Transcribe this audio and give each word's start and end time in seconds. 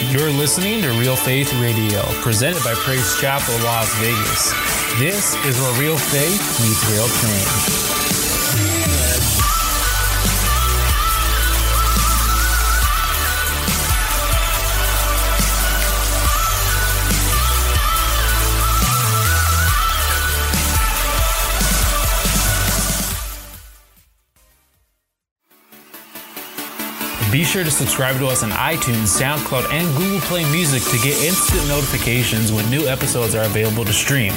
You're 0.00 0.30
listening 0.30 0.80
to 0.82 0.90
Real 0.92 1.16
Faith 1.16 1.52
Radio, 1.54 2.02
presented 2.22 2.62
by 2.62 2.72
Praise 2.74 3.18
Chapel 3.20 3.54
Las 3.64 3.92
Vegas. 3.96 4.52
This 5.00 5.34
is 5.44 5.60
where 5.60 5.80
real 5.80 5.98
faith 5.98 6.40
meets 6.60 6.88
real 6.88 7.08
change. 7.08 8.17
Be 27.38 27.44
sure 27.44 27.62
to 27.62 27.70
subscribe 27.70 28.18
to 28.18 28.26
us 28.26 28.42
on 28.42 28.50
iTunes, 28.50 29.16
SoundCloud, 29.16 29.70
and 29.70 29.96
Google 29.96 30.18
Play 30.22 30.42
Music 30.50 30.82
to 30.82 30.98
get 31.06 31.22
instant 31.22 31.68
notifications 31.68 32.50
when 32.50 32.68
new 32.68 32.88
episodes 32.88 33.36
are 33.36 33.44
available 33.44 33.84
to 33.84 33.92
stream. 33.92 34.32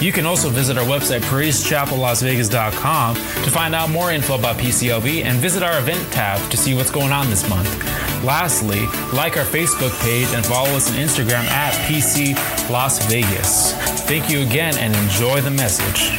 You 0.00 0.12
can 0.12 0.24
also 0.24 0.48
visit 0.48 0.78
our 0.78 0.84
website, 0.84 1.22
praisechapellasvegas.com, 1.22 3.16
to 3.16 3.50
find 3.50 3.74
out 3.74 3.90
more 3.90 4.12
info 4.12 4.38
about 4.38 4.54
PCLV 4.54 5.24
and 5.24 5.38
visit 5.38 5.64
our 5.64 5.80
event 5.80 6.12
tab 6.12 6.48
to 6.52 6.56
see 6.56 6.74
what's 6.74 6.92
going 6.92 7.10
on 7.10 7.28
this 7.28 7.48
month. 7.48 7.68
Lastly, 8.22 8.86
like 9.12 9.36
our 9.36 9.44
Facebook 9.44 10.00
page 10.00 10.28
and 10.32 10.46
follow 10.46 10.70
us 10.76 10.92
on 10.92 10.96
Instagram 10.96 11.42
at 11.50 11.74
PC 11.90 12.36
Las 12.70 13.04
Vegas. 13.06 13.72
Thank 14.02 14.30
you 14.30 14.42
again 14.42 14.78
and 14.78 14.94
enjoy 14.94 15.40
the 15.40 15.50
message. 15.50 16.10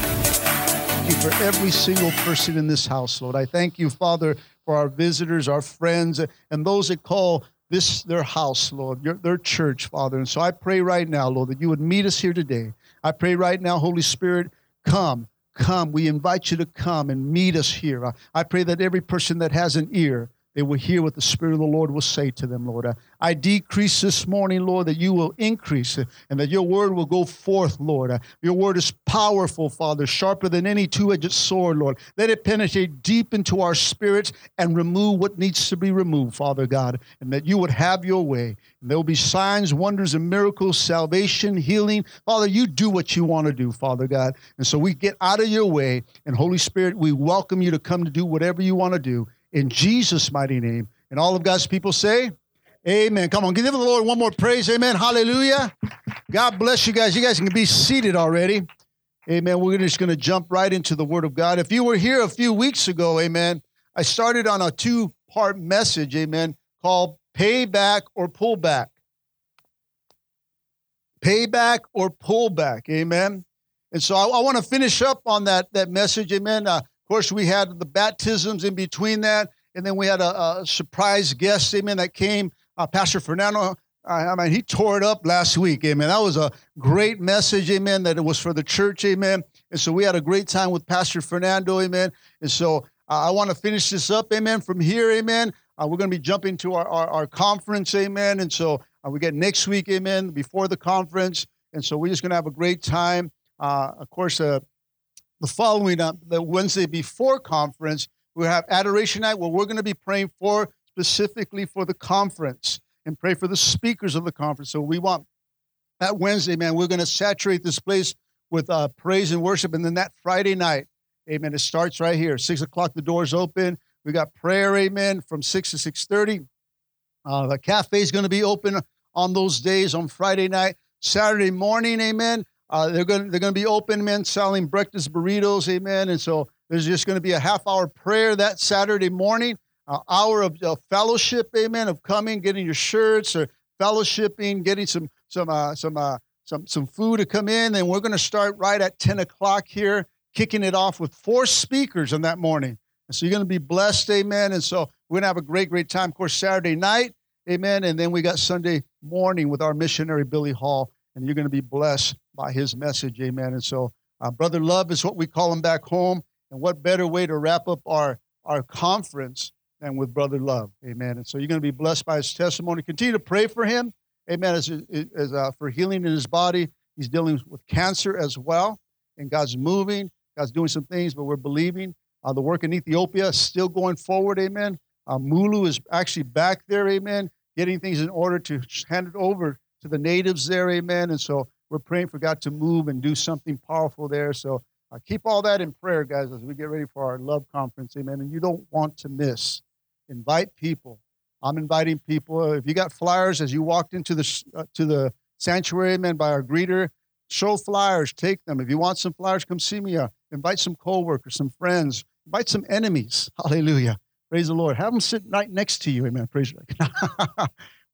Thank 1.09 1.11
you 1.11 1.29
for 1.31 1.43
every 1.43 1.71
single 1.71 2.11
person 2.25 2.57
in 2.57 2.67
this 2.67 2.85
house, 2.85 3.21
Lord. 3.21 3.37
I 3.37 3.45
thank 3.45 3.79
you, 3.79 3.89
Father, 3.89 4.35
for 4.69 4.77
our 4.77 4.87
visitors, 4.87 5.47
our 5.47 5.63
friends, 5.63 6.21
and 6.51 6.63
those 6.63 6.89
that 6.89 7.01
call 7.01 7.43
this 7.71 8.03
their 8.03 8.21
house, 8.21 8.71
Lord, 8.71 9.03
your, 9.03 9.15
their 9.15 9.39
church, 9.39 9.87
Father. 9.87 10.17
And 10.17 10.29
so 10.29 10.41
I 10.41 10.51
pray 10.51 10.79
right 10.79 11.09
now, 11.09 11.27
Lord, 11.27 11.49
that 11.49 11.59
you 11.59 11.69
would 11.69 11.79
meet 11.79 12.05
us 12.05 12.19
here 12.19 12.33
today. 12.33 12.73
I 13.03 13.11
pray 13.13 13.35
right 13.35 13.59
now, 13.59 13.79
Holy 13.79 14.03
Spirit, 14.03 14.51
come, 14.85 15.27
come. 15.55 15.91
We 15.91 16.07
invite 16.07 16.51
you 16.51 16.57
to 16.57 16.67
come 16.67 17.09
and 17.09 17.33
meet 17.33 17.55
us 17.55 17.73
here. 17.73 18.05
I, 18.05 18.13
I 18.35 18.43
pray 18.43 18.61
that 18.61 18.79
every 18.79 19.01
person 19.01 19.39
that 19.39 19.51
has 19.53 19.75
an 19.75 19.89
ear, 19.91 20.29
they 20.55 20.63
will 20.63 20.77
hear 20.77 21.01
what 21.01 21.13
the 21.13 21.21
Spirit 21.21 21.53
of 21.53 21.59
the 21.59 21.65
Lord 21.65 21.91
will 21.91 22.01
say 22.01 22.31
to 22.31 22.47
them, 22.47 22.65
Lord. 22.65 22.87
I, 23.21 23.33
decrease 23.33 24.01
this 24.01 24.27
morning, 24.27 24.65
Lord, 24.65 24.87
that 24.87 24.97
you 24.97 25.13
will 25.13 25.33
increase 25.37 25.97
and 25.97 26.39
that 26.39 26.49
your 26.49 26.63
word 26.63 26.93
will 26.93 27.05
go 27.05 27.23
forth, 27.23 27.79
Lord. 27.79 28.19
Your 28.41 28.53
word 28.53 28.75
is 28.75 28.91
powerful, 29.05 29.69
Father, 29.69 30.07
sharper 30.07 30.49
than 30.49 30.65
any 30.65 30.87
two 30.87 31.13
edged 31.13 31.31
sword, 31.31 31.77
Lord. 31.77 31.97
Let 32.17 32.29
it 32.29 32.43
penetrate 32.43 33.03
deep 33.03 33.33
into 33.33 33.61
our 33.61 33.75
spirits 33.75 34.33
and 34.57 34.75
remove 34.75 35.19
what 35.19 35.37
needs 35.37 35.69
to 35.69 35.77
be 35.77 35.91
removed, 35.91 36.35
Father 36.35 36.65
God, 36.65 36.99
and 37.21 37.31
that 37.31 37.45
you 37.45 37.57
would 37.59 37.71
have 37.71 38.03
your 38.03 38.25
way. 38.25 38.57
And 38.81 38.89
there 38.89 38.97
will 38.97 39.03
be 39.03 39.15
signs, 39.15 39.73
wonders, 39.73 40.15
and 40.15 40.29
miracles, 40.29 40.77
salvation, 40.79 41.57
healing. 41.57 42.05
Father, 42.25 42.47
you 42.47 42.65
do 42.65 42.89
what 42.89 43.15
you 43.15 43.23
want 43.23 43.47
to 43.47 43.53
do, 43.53 43.71
Father 43.71 44.07
God. 44.07 44.35
And 44.57 44.65
so 44.65 44.79
we 44.79 44.93
get 44.95 45.15
out 45.21 45.39
of 45.39 45.47
your 45.47 45.67
way, 45.67 46.03
and 46.25 46.35
Holy 46.35 46.57
Spirit, 46.57 46.97
we 46.97 47.11
welcome 47.11 47.61
you 47.61 47.71
to 47.71 47.79
come 47.79 48.03
to 48.03 48.11
do 48.11 48.25
whatever 48.25 48.61
you 48.63 48.73
want 48.73 48.93
to 48.93 48.99
do 48.99 49.27
in 49.51 49.69
Jesus' 49.69 50.31
mighty 50.31 50.59
name. 50.59 50.87
And 51.11 51.19
all 51.19 51.35
of 51.35 51.43
God's 51.43 51.67
people 51.67 51.91
say, 51.91 52.31
Amen. 52.87 53.29
Come 53.29 53.43
on, 53.43 53.53
give 53.53 53.65
the 53.65 53.77
Lord 53.77 54.05
one 54.05 54.17
more 54.17 54.31
praise. 54.31 54.69
Amen. 54.69 54.95
Hallelujah. 54.95 55.73
God 56.31 56.57
bless 56.57 56.87
you 56.87 56.93
guys. 56.93 57.13
You 57.15 57.21
guys 57.21 57.37
can 57.37 57.49
be 57.53 57.65
seated 57.65 58.15
already. 58.15 58.65
Amen. 59.29 59.59
We're 59.59 59.77
just 59.77 59.99
going 59.99 60.09
to 60.09 60.15
jump 60.15 60.47
right 60.49 60.71
into 60.71 60.95
the 60.95 61.03
Word 61.03 61.25
of 61.25 61.33
God. 61.33 61.59
If 61.59 61.71
you 61.71 61.83
were 61.83 61.97
here 61.97 62.23
a 62.23 62.29
few 62.29 62.53
weeks 62.53 62.87
ago, 62.87 63.19
amen, 63.19 63.61
I 63.95 64.01
started 64.01 64.47
on 64.47 64.61
a 64.61 64.71
two 64.71 65.13
part 65.29 65.59
message, 65.59 66.15
amen, 66.15 66.55
called 66.81 67.17
Payback 67.35 68.03
or 68.15 68.29
Pullback. 68.29 68.87
Payback 71.21 71.79
or 71.93 72.09
Pullback, 72.09 72.89
amen. 72.89 73.43
And 73.91 74.01
so 74.01 74.15
I, 74.15 74.25
I 74.25 74.39
want 74.39 74.57
to 74.57 74.63
finish 74.63 75.01
up 75.01 75.21
on 75.25 75.43
that, 75.43 75.67
that 75.73 75.89
message, 75.89 76.31
amen. 76.31 76.65
Uh, 76.65 76.81
course, 77.09 77.31
we 77.31 77.45
had 77.45 77.79
the 77.79 77.85
baptisms 77.85 78.63
in 78.63 78.75
between 78.75 79.21
that, 79.21 79.49
and 79.75 79.85
then 79.85 79.95
we 79.95 80.05
had 80.05 80.21
a, 80.21 80.59
a 80.59 80.65
surprise 80.65 81.33
guest, 81.33 81.73
amen, 81.75 81.97
that 81.97 82.13
came, 82.13 82.51
uh, 82.77 82.87
Pastor 82.87 83.19
Fernando. 83.19 83.75
I 84.05 84.33
mean, 84.35 84.51
he 84.51 84.61
tore 84.61 84.97
it 84.97 85.03
up 85.03 85.25
last 85.25 85.57
week, 85.57 85.83
amen. 85.83 86.07
That 86.07 86.21
was 86.21 86.37
a 86.37 86.51
great 86.79 87.19
message, 87.19 87.69
amen, 87.69 88.03
that 88.03 88.17
it 88.17 88.23
was 88.23 88.39
for 88.39 88.53
the 88.53 88.63
church, 88.63 89.03
amen. 89.05 89.43
And 89.71 89.79
so 89.79 89.91
we 89.91 90.03
had 90.03 90.15
a 90.15 90.21
great 90.21 90.47
time 90.47 90.71
with 90.71 90.85
Pastor 90.85 91.21
Fernando, 91.21 91.79
amen. 91.81 92.11
And 92.41 92.49
so 92.49 92.85
uh, 93.09 93.27
I 93.27 93.29
want 93.29 93.49
to 93.49 93.55
finish 93.55 93.89
this 93.89 94.09
up, 94.09 94.31
amen, 94.33 94.61
from 94.61 94.79
here, 94.79 95.11
amen. 95.11 95.53
Uh, 95.77 95.85
we're 95.85 95.97
going 95.97 96.09
to 96.09 96.15
be 96.15 96.21
jumping 96.21 96.57
to 96.57 96.73
our, 96.75 96.87
our, 96.87 97.07
our 97.07 97.27
conference, 97.27 97.93
amen. 97.93 98.39
And 98.39 98.51
so 98.51 98.81
uh, 99.05 99.09
we 99.09 99.19
get 99.19 99.33
next 99.33 99.67
week, 99.67 99.89
amen, 99.89 100.29
before 100.29 100.67
the 100.67 100.77
conference. 100.77 101.45
And 101.73 101.83
so 101.83 101.97
we're 101.97 102.09
just 102.09 102.21
going 102.21 102.31
to 102.31 102.35
have 102.35 102.47
a 102.47 102.51
great 102.51 102.81
time. 102.81 103.31
Uh, 103.59 103.91
of 103.99 104.09
course, 104.09 104.39
uh, 104.39 104.59
the 105.41 105.47
following 105.47 106.01
up, 106.01 106.17
the 106.27 106.41
Wednesday 106.41 106.85
before 106.85 107.39
conference, 107.39 108.07
we 108.35 108.45
have 108.45 108.65
adoration 108.69 109.21
night 109.21 109.39
where 109.39 109.49
we're 109.49 109.65
going 109.65 109.77
to 109.77 109.83
be 109.83 109.93
praying 109.93 110.31
for 110.39 110.69
specifically 110.85 111.65
for 111.65 111.85
the 111.85 111.93
conference 111.93 112.79
and 113.05 113.17
pray 113.17 113.33
for 113.33 113.47
the 113.47 113.57
speakers 113.57 114.15
of 114.15 114.25
the 114.25 114.31
conference. 114.31 114.71
So 114.71 114.81
we 114.81 114.99
want 114.99 115.25
that 115.99 116.17
Wednesday, 116.17 116.55
man, 116.55 116.75
we're 116.75 116.87
going 116.87 116.99
to 116.99 117.05
saturate 117.05 117.63
this 117.63 117.79
place 117.79 118.15
with 118.51 118.69
uh, 118.69 118.87
praise 118.89 119.31
and 119.31 119.41
worship. 119.41 119.73
And 119.73 119.83
then 119.83 119.93
that 119.95 120.11
Friday 120.21 120.55
night, 120.55 120.87
amen, 121.29 121.53
it 121.53 121.59
starts 121.59 121.99
right 121.99 122.17
here. 122.17 122.37
Six 122.37 122.61
o'clock, 122.61 122.93
the 122.93 123.01
doors 123.01 123.33
open. 123.33 123.77
We 124.05 124.11
got 124.11 124.33
prayer, 124.33 124.75
amen, 124.75 125.21
from 125.21 125.41
six 125.41 125.71
to 125.71 125.77
six 125.77 126.05
thirty. 126.05 126.41
Uh, 127.25 127.47
the 127.47 127.57
cafe 127.57 128.01
is 128.01 128.11
going 128.11 128.23
to 128.23 128.29
be 128.29 128.43
open 128.43 128.79
on 129.13 129.33
those 129.33 129.59
days 129.59 129.93
on 129.93 130.07
Friday 130.07 130.47
night. 130.47 130.75
Saturday 131.01 131.51
morning, 131.51 131.99
amen. 131.99 132.45
Uh, 132.69 132.89
they're 132.89 133.05
going 133.05 133.29
they're 133.29 133.39
going 133.39 133.53
to 133.53 133.59
be 133.59 133.65
open, 133.65 134.03
man, 134.03 134.23
selling 134.23 134.67
breakfast 134.67 135.11
burritos, 135.11 135.67
amen. 135.67 136.09
And 136.09 136.21
so 136.21 136.47
there's 136.69 136.85
just 136.85 137.07
going 137.07 137.17
to 137.17 137.21
be 137.21 137.31
a 137.31 137.39
half 137.39 137.63
hour 137.67 137.87
prayer 137.87 138.35
that 138.35 138.59
Saturday 138.59 139.09
morning, 139.09 139.57
an 139.87 139.99
hour 140.07 140.43
of, 140.43 140.55
of 140.61 140.79
fellowship, 140.89 141.49
amen, 141.57 141.87
of 141.87 142.03
coming, 142.03 142.41
getting 142.41 142.65
your 142.65 142.75
shirts 142.75 143.35
or 143.35 143.47
fellowshipping, 143.81 144.63
getting 144.63 144.85
some 144.85 145.09
some 145.29 145.49
uh, 145.49 145.73
some 145.73 145.97
uh, 145.97 146.19
some 146.43 146.67
some 146.67 146.85
food 146.85 147.17
to 147.19 147.25
come 147.25 147.49
in, 147.49 147.73
and 147.73 147.87
we're 147.87 147.99
going 148.01 148.11
to 148.11 148.19
start 148.19 148.55
right 148.57 148.81
at 148.81 148.99
ten 148.99 149.19
o'clock 149.19 149.67
here, 149.67 150.05
kicking 150.35 150.63
it 150.63 150.75
off 150.75 150.99
with 150.99 151.13
four 151.13 151.47
speakers 151.47 152.13
on 152.13 152.21
that 152.21 152.37
morning. 152.37 152.77
And 153.07 153.15
so 153.15 153.25
you're 153.25 153.31
going 153.31 153.41
to 153.41 153.47
be 153.47 153.57
blessed, 153.57 154.11
amen. 154.11 154.51
And 154.51 154.63
so 154.63 154.87
we're 155.09 155.15
going 155.15 155.23
to 155.23 155.27
have 155.27 155.37
a 155.37 155.41
great, 155.41 155.71
great 155.71 155.89
time. 155.89 156.09
Of 156.09 156.15
course, 156.15 156.35
Saturday 156.35 156.75
night, 156.75 157.13
amen. 157.49 157.83
And 157.83 157.97
then 157.97 158.11
we 158.11 158.21
got 158.21 158.37
Sunday 158.37 158.83
morning 159.01 159.49
with 159.49 159.63
our 159.63 159.73
missionary 159.73 160.23
Billy 160.23 160.51
Hall, 160.51 160.91
and 161.15 161.25
you're 161.25 161.33
going 161.33 161.45
to 161.45 161.49
be 161.49 161.61
blessed 161.61 162.15
by 162.39 162.53
his 162.53 162.73
message, 162.73 163.19
amen. 163.19 163.51
And 163.51 163.63
so, 163.63 163.91
uh, 164.21 164.31
brother 164.31 164.61
love 164.61 164.91
is 164.91 165.03
what 165.03 165.17
we 165.17 165.27
call 165.27 165.51
him 165.51 165.59
back 165.59 165.83
home. 165.83 166.21
And 166.51 166.61
what 166.61 166.81
better 166.81 167.05
way 167.05 167.27
to 167.27 167.37
wrap 167.37 167.67
up 167.67 167.81
our 167.85 168.17
our 168.45 168.63
conference 168.63 169.51
than 169.81 169.97
with 169.97 170.13
brother 170.13 170.39
love, 170.39 170.71
amen. 170.85 171.17
And 171.17 171.27
so 171.27 171.37
you're 171.37 171.47
going 171.47 171.61
to 171.61 171.71
be 171.71 171.71
blessed 171.71 172.05
by 172.05 172.15
his 172.15 172.33
testimony. 172.33 172.81
Continue 172.81 173.11
to 173.11 173.19
pray 173.19 173.47
for 173.47 173.65
him, 173.65 173.91
amen. 174.31 174.55
As, 174.55 174.71
as 175.15 175.33
uh, 175.33 175.51
for 175.57 175.69
healing 175.69 176.05
in 176.05 176.11
his 176.11 176.25
body, 176.25 176.69
he's 176.95 177.09
dealing 177.09 177.39
with 177.45 177.65
cancer 177.67 178.17
as 178.17 178.37
well, 178.37 178.79
and 179.17 179.29
God's 179.29 179.57
moving. 179.57 180.09
God's 180.37 180.51
doing 180.51 180.69
some 180.69 180.85
things, 180.85 181.13
but 181.13 181.25
we're 181.25 181.35
believing. 181.35 181.93
Uh, 182.23 182.31
the 182.33 182.41
work 182.41 182.63
in 182.63 182.73
Ethiopia 182.73 183.27
is 183.27 183.37
still 183.37 183.69
going 183.69 183.97
forward, 183.97 184.39
amen. 184.39 184.79
Uh, 185.07 185.17
Mulu 185.17 185.67
is 185.67 185.79
actually 185.91 186.23
back 186.23 186.61
there, 186.67 186.87
amen, 186.87 187.29
getting 187.57 187.79
things 187.79 187.99
in 187.99 188.09
order 188.09 188.39
to 188.39 188.61
hand 188.87 189.07
it 189.07 189.15
over 189.15 189.59
to 189.81 189.87
the 189.89 189.97
natives 189.97 190.47
there, 190.47 190.69
amen. 190.69 191.09
And 191.11 191.19
so 191.19 191.47
we're 191.69 191.79
praying 191.79 192.07
for 192.07 192.19
God 192.19 192.41
to 192.41 192.51
move 192.51 192.87
and 192.87 193.01
do 193.01 193.15
something 193.15 193.57
powerful 193.57 194.07
there. 194.07 194.33
So 194.33 194.63
uh, 194.91 194.99
keep 195.05 195.21
all 195.25 195.41
that 195.43 195.61
in 195.61 195.71
prayer, 195.71 196.03
guys, 196.03 196.31
as 196.31 196.41
we 196.41 196.55
get 196.55 196.69
ready 196.69 196.85
for 196.85 197.05
our 197.05 197.19
love 197.19 197.45
conference, 197.53 197.95
amen. 197.95 198.21
And 198.21 198.31
you 198.31 198.39
don't 198.39 198.65
want 198.71 198.97
to 198.97 199.09
miss. 199.09 199.61
Invite 200.09 200.55
people. 200.55 200.99
I'm 201.43 201.57
inviting 201.57 201.99
people. 201.99 202.53
If 202.53 202.65
you 202.65 202.73
got 202.73 202.91
flyers 202.91 203.39
as 203.39 203.53
you 203.53 203.61
walked 203.61 203.93
into 203.93 204.15
the 204.15 204.43
uh, 204.55 204.65
to 204.73 204.85
the 204.85 205.13
sanctuary, 205.37 205.93
amen, 205.93 206.17
by 206.17 206.29
our 206.29 206.43
greeter, 206.43 206.89
show 207.29 207.55
flyers, 207.55 208.11
take 208.11 208.43
them. 208.45 208.59
If 208.59 208.69
you 208.69 208.77
want 208.77 208.97
some 208.97 209.13
flyers, 209.13 209.45
come 209.45 209.59
see 209.59 209.79
me. 209.79 209.95
Uh, 209.95 210.09
invite 210.31 210.59
some 210.59 210.75
coworkers, 210.75 211.35
some 211.35 211.49
friends, 211.49 212.03
invite 212.25 212.49
some 212.49 212.65
enemies. 212.67 213.29
Hallelujah. 213.37 213.97
Praise 214.29 214.47
the 214.47 214.53
Lord. 214.53 214.77
Have 214.77 214.91
them 214.91 214.99
sit 214.99 215.23
right 215.27 215.49
next 215.49 215.79
to 215.83 215.91
you. 215.91 216.05
Amen. 216.05 216.27
Praise 216.27 216.51
you. 216.51 216.59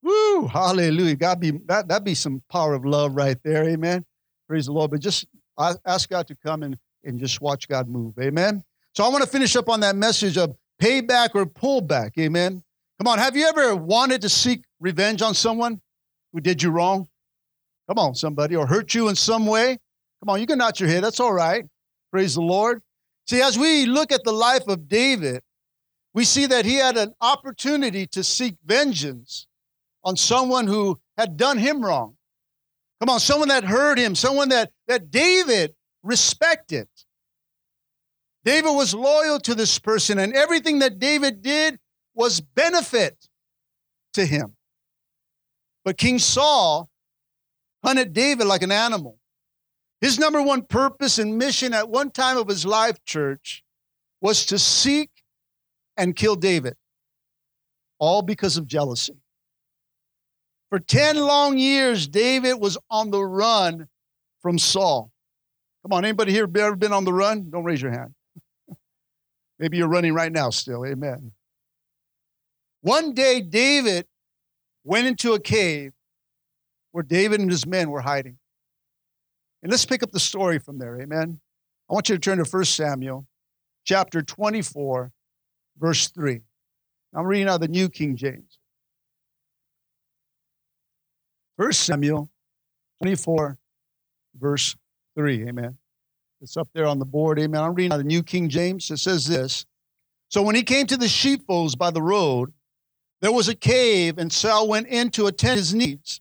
Woo! 0.06 0.46
Hallelujah. 0.46 1.16
God 1.16 1.40
be 1.40 1.52
that 1.66 1.88
that 1.88 2.04
be 2.04 2.14
some 2.14 2.44
power 2.52 2.76
of 2.76 2.86
love 2.86 3.16
right 3.16 3.38
there. 3.44 3.68
Amen. 3.68 4.06
Praise 4.48 4.68
the 4.68 4.72
Lord. 4.72 4.92
But 4.92 5.00
just 5.00 5.26
ask 5.58 6.08
God 6.08 6.28
to 6.28 6.36
come 6.36 6.62
and, 6.62 6.78
and 7.04 7.20
just 7.20 7.42
watch 7.42 7.68
God 7.68 7.90
move. 7.90 8.14
Amen. 8.20 8.64
So 8.94 9.04
I 9.04 9.10
want 9.10 9.24
to 9.24 9.30
finish 9.30 9.56
up 9.56 9.68
on 9.68 9.80
that 9.80 9.96
message 9.96 10.38
of 10.38 10.56
payback 10.80 11.30
or 11.34 11.48
pullback. 11.48 12.12
Amen. 12.20 12.64
Come 13.00 13.08
on. 13.08 13.18
Have 13.18 13.36
you 13.36 13.48
ever 13.48 13.76
wanted 13.76 14.22
to 14.22 14.30
seek 14.30 14.64
revenge 14.80 15.24
on 15.24 15.34
someone 15.34 15.82
who 16.32 16.40
did 16.40 16.62
you 16.62 16.70
wrong? 16.70 17.08
Come 17.88 17.98
on, 17.98 18.14
somebody, 18.14 18.56
or 18.56 18.68
hurt 18.68 18.94
you 18.94 19.10
in 19.10 19.16
some 19.16 19.48
way? 19.48 19.80
Come 20.22 20.30
on, 20.30 20.40
you 20.40 20.48
can 20.48 20.60
nod 20.60 20.80
your 20.80 20.90
head. 20.90 21.04
That's 21.04 21.20
all 21.20 21.34
right. 21.34 21.66
Praise 22.12 22.36
the 22.36 22.42
Lord. 22.42 22.82
See, 23.28 23.42
as 23.42 23.58
we 23.58 23.88
look 23.88 24.12
at 24.12 24.24
the 24.24 24.32
life 24.32 24.68
of 24.68 24.88
David, 24.88 25.42
we 26.14 26.26
see 26.26 26.46
that 26.46 26.66
he 26.66 26.76
had 26.76 26.96
an 26.96 27.14
opportunity 27.22 28.06
to 28.08 28.24
seek 28.24 28.56
vengeance 28.66 29.48
on 30.06 30.16
someone 30.16 30.68
who 30.68 31.00
had 31.18 31.36
done 31.36 31.58
him 31.58 31.84
wrong. 31.84 32.16
Come 33.02 33.10
on, 33.10 33.20
someone 33.20 33.50
that 33.50 33.66
hurt 33.66 33.98
him, 33.98 34.16
someone 34.16 34.50
that, 34.50 34.72
that 34.88 35.12
David 35.12 35.74
respected. 36.04 36.88
David 38.46 38.72
was 38.72 38.94
loyal 38.94 39.40
to 39.40 39.56
this 39.56 39.80
person, 39.80 40.20
and 40.20 40.34
everything 40.34 40.80
that 40.80 41.00
David 41.00 41.42
did 41.42 41.80
was 42.14 42.40
benefit 42.40 43.28
to 44.14 44.26
him. 44.26 44.56
But 45.84 45.98
King 45.98 46.20
Saul 46.20 46.90
hunted 47.84 48.14
David 48.14 48.46
like 48.46 48.62
an 48.62 48.72
animal. 48.72 49.18
His 50.02 50.20
number 50.20 50.42
one 50.42 50.62
purpose 50.62 51.18
and 51.18 51.38
mission 51.38 51.74
at 51.74 51.90
one 51.90 52.12
time 52.12 52.38
of 52.38 52.48
his 52.48 52.66
life, 52.66 53.04
church, 53.06 53.64
was 54.22 54.46
to 54.48 54.60
seek 54.60 55.10
and 55.98 56.16
kill 56.16 56.36
David, 56.36 56.76
all 58.00 58.22
because 58.22 58.58
of 58.58 58.68
jealousy. 58.68 59.16
For 60.76 60.80
10 60.80 61.16
long 61.16 61.58
years, 61.58 62.06
David 62.06 62.56
was 62.56 62.78
on 62.90 63.10
the 63.10 63.24
run 63.24 63.88
from 64.42 64.60
Saul. 64.60 65.10
Come 65.82 65.94
on, 65.94 66.04
anybody 66.04 66.34
here 66.34 66.50
ever 66.54 66.76
been 66.76 66.92
on 66.92 67.06
the 67.06 67.14
run? 67.14 67.50
Don't 67.50 67.64
raise 67.64 67.82
your 67.82 67.92
hand. 67.92 68.14
Maybe 69.58 69.78
you're 69.78 69.88
running 69.88 70.14
right 70.14 70.34
now 70.34 70.50
still. 70.50 70.86
Amen. 70.86 71.32
One 72.82 73.14
day, 73.14 73.40
David 73.40 74.06
went 74.84 75.08
into 75.08 75.32
a 75.32 75.40
cave 75.40 75.94
where 76.92 77.06
David 77.06 77.40
and 77.40 77.50
his 77.50 77.66
men 77.66 77.90
were 77.90 78.02
hiding. 78.02 78.38
And 79.64 79.72
let's 79.72 79.86
pick 79.86 80.04
up 80.04 80.12
the 80.12 80.20
story 80.20 80.60
from 80.60 80.78
there. 80.78 81.00
Amen. 81.00 81.40
I 81.90 81.94
want 81.94 82.10
you 82.10 82.16
to 82.16 82.20
turn 82.20 82.44
to 82.44 82.44
1 82.44 82.66
Samuel 82.66 83.26
chapter 83.86 84.22
24, 84.22 85.14
verse 85.80 86.10
3. 86.10 86.42
I'm 87.14 87.26
reading 87.26 87.48
out 87.48 87.62
the 87.62 87.70
New 87.70 87.88
King 87.88 88.18
James. 88.18 88.55
1 91.58 91.72
Samuel 91.72 92.30
24, 93.02 93.58
verse 94.38 94.76
3. 95.16 95.48
Amen. 95.48 95.78
It's 96.42 96.58
up 96.58 96.68
there 96.74 96.86
on 96.86 97.00
the 97.00 97.06
board. 97.06 97.40
Amen. 97.40 97.62
I'm 97.62 97.74
reading 97.74 97.98
the 97.98 98.04
New 98.04 98.24
King 98.24 98.50
James. 98.50 98.92
It 98.92 98.98
says 98.98 99.26
this 99.26 99.66
So 100.30 100.42
when 100.42 100.56
he 100.56 100.64
came 100.64 100.86
to 100.88 100.98
the 100.98 101.08
sheepfolds 101.08 101.76
by 101.76 101.92
the 101.92 102.02
road, 102.02 102.52
there 103.22 103.32
was 103.32 103.48
a 103.48 103.56
cave, 103.56 104.18
and 104.18 104.32
Saul 104.32 104.68
went 104.68 104.88
in 104.88 105.10
to 105.12 105.28
attend 105.28 105.58
his 105.58 105.74
needs. 105.74 106.20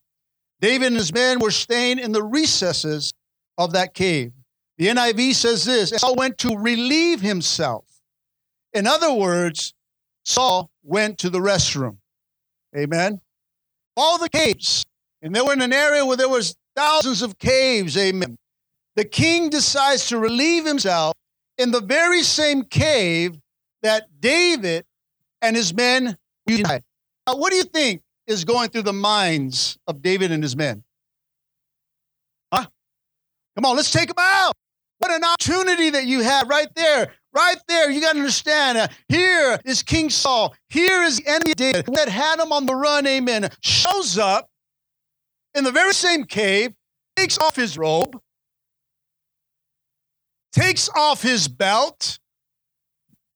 David 0.61 0.87
and 0.87 0.97
his 0.97 1.13
men 1.13 1.41
were 1.41 1.51
staying 1.51 1.99
in 1.99 2.13
the 2.13 2.23
recesses 2.23 3.13
of 3.59 3.73
that 3.73 3.93
cave. 3.93 4.33
The 4.79 4.87
NIV 4.87 5.35
says 5.35 5.65
this 5.65 5.91
Saul 5.91 6.15
went 6.15 6.39
to 6.39 6.57
relieve 6.57 7.21
himself. 7.21 7.85
In 8.73 8.87
other 8.87 9.13
words, 9.13 9.75
Saul 10.25 10.71
went 10.83 11.19
to 11.19 11.31
the 11.31 11.41
restroom. 11.41 11.99
Amen. 12.77 13.21
All 13.97 14.19
the 14.19 14.29
caves, 14.29 14.85
and 15.25 15.35
they 15.35 15.41
were 15.41 15.55
in 15.55 15.63
an 15.63 15.73
area 15.73 16.05
where 16.05 16.19
there 16.19 16.29
was 16.29 16.55
thousands 16.77 17.23
of 17.23 17.39
caves. 17.39 17.97
Amen. 17.97 18.37
The 18.95 19.07
king 19.07 19.49
decides 19.49 20.07
to 20.09 20.19
relieve 20.19 20.67
himself 20.67 21.15
in 21.57 21.71
the 21.71 21.81
very 21.81 22.23
same 22.23 22.63
cave 22.63 23.37
that 23.83 24.05
David 24.21 24.85
and 25.41 25.57
his 25.57 25.75
men 25.75 26.17
united. 26.47 26.85
Now, 27.27 27.37
what 27.37 27.51
do 27.51 27.57
you 27.57 27.65
think 27.65 28.03
is 28.27 28.45
going 28.45 28.69
through 28.69 28.83
the 28.83 28.93
minds 28.93 29.79
of 29.87 30.03
David 30.03 30.31
and 30.31 30.43
his 30.43 30.55
men? 30.55 30.85
Huh? 32.53 32.67
Come 33.57 33.65
on, 33.65 33.77
let's 33.77 33.91
take 33.91 34.09
them 34.09 34.17
out. 34.19 34.53
What 34.99 35.11
an 35.11 35.25
opportunity 35.25 35.91
that 35.91 36.05
you 36.05 36.21
have 36.21 36.49
right 36.49 36.69
there. 36.77 37.15
Right 37.33 37.59
there, 37.67 37.91
you 37.91 38.01
got 38.01 38.13
to 38.13 38.19
understand. 38.19 38.79
Uh, 38.79 38.89
here 39.09 39.59
is 39.65 39.83
King 39.83 40.09
Saul. 40.09 40.55
Here 40.69 41.03
is 41.03 41.17
the 41.17 41.27
enemy 41.27 41.55
David 41.55 41.87
that 41.95 42.09
had 42.09 42.39
him 42.39 42.53
on 42.53 42.67
the 42.67 42.75
run. 42.75 43.07
Amen. 43.07 43.49
Shows 43.61 44.19
up 44.19 44.49
in 45.55 45.65
the 45.65 45.73
very 45.73 45.95
same 45.95 46.25
cave, 46.25 46.73
takes 47.17 47.39
off 47.39 47.57
his 47.57 47.79
robe, 47.79 48.19
takes 50.53 50.89
off 50.97 51.23
his 51.23 51.49
belt, 51.49 52.19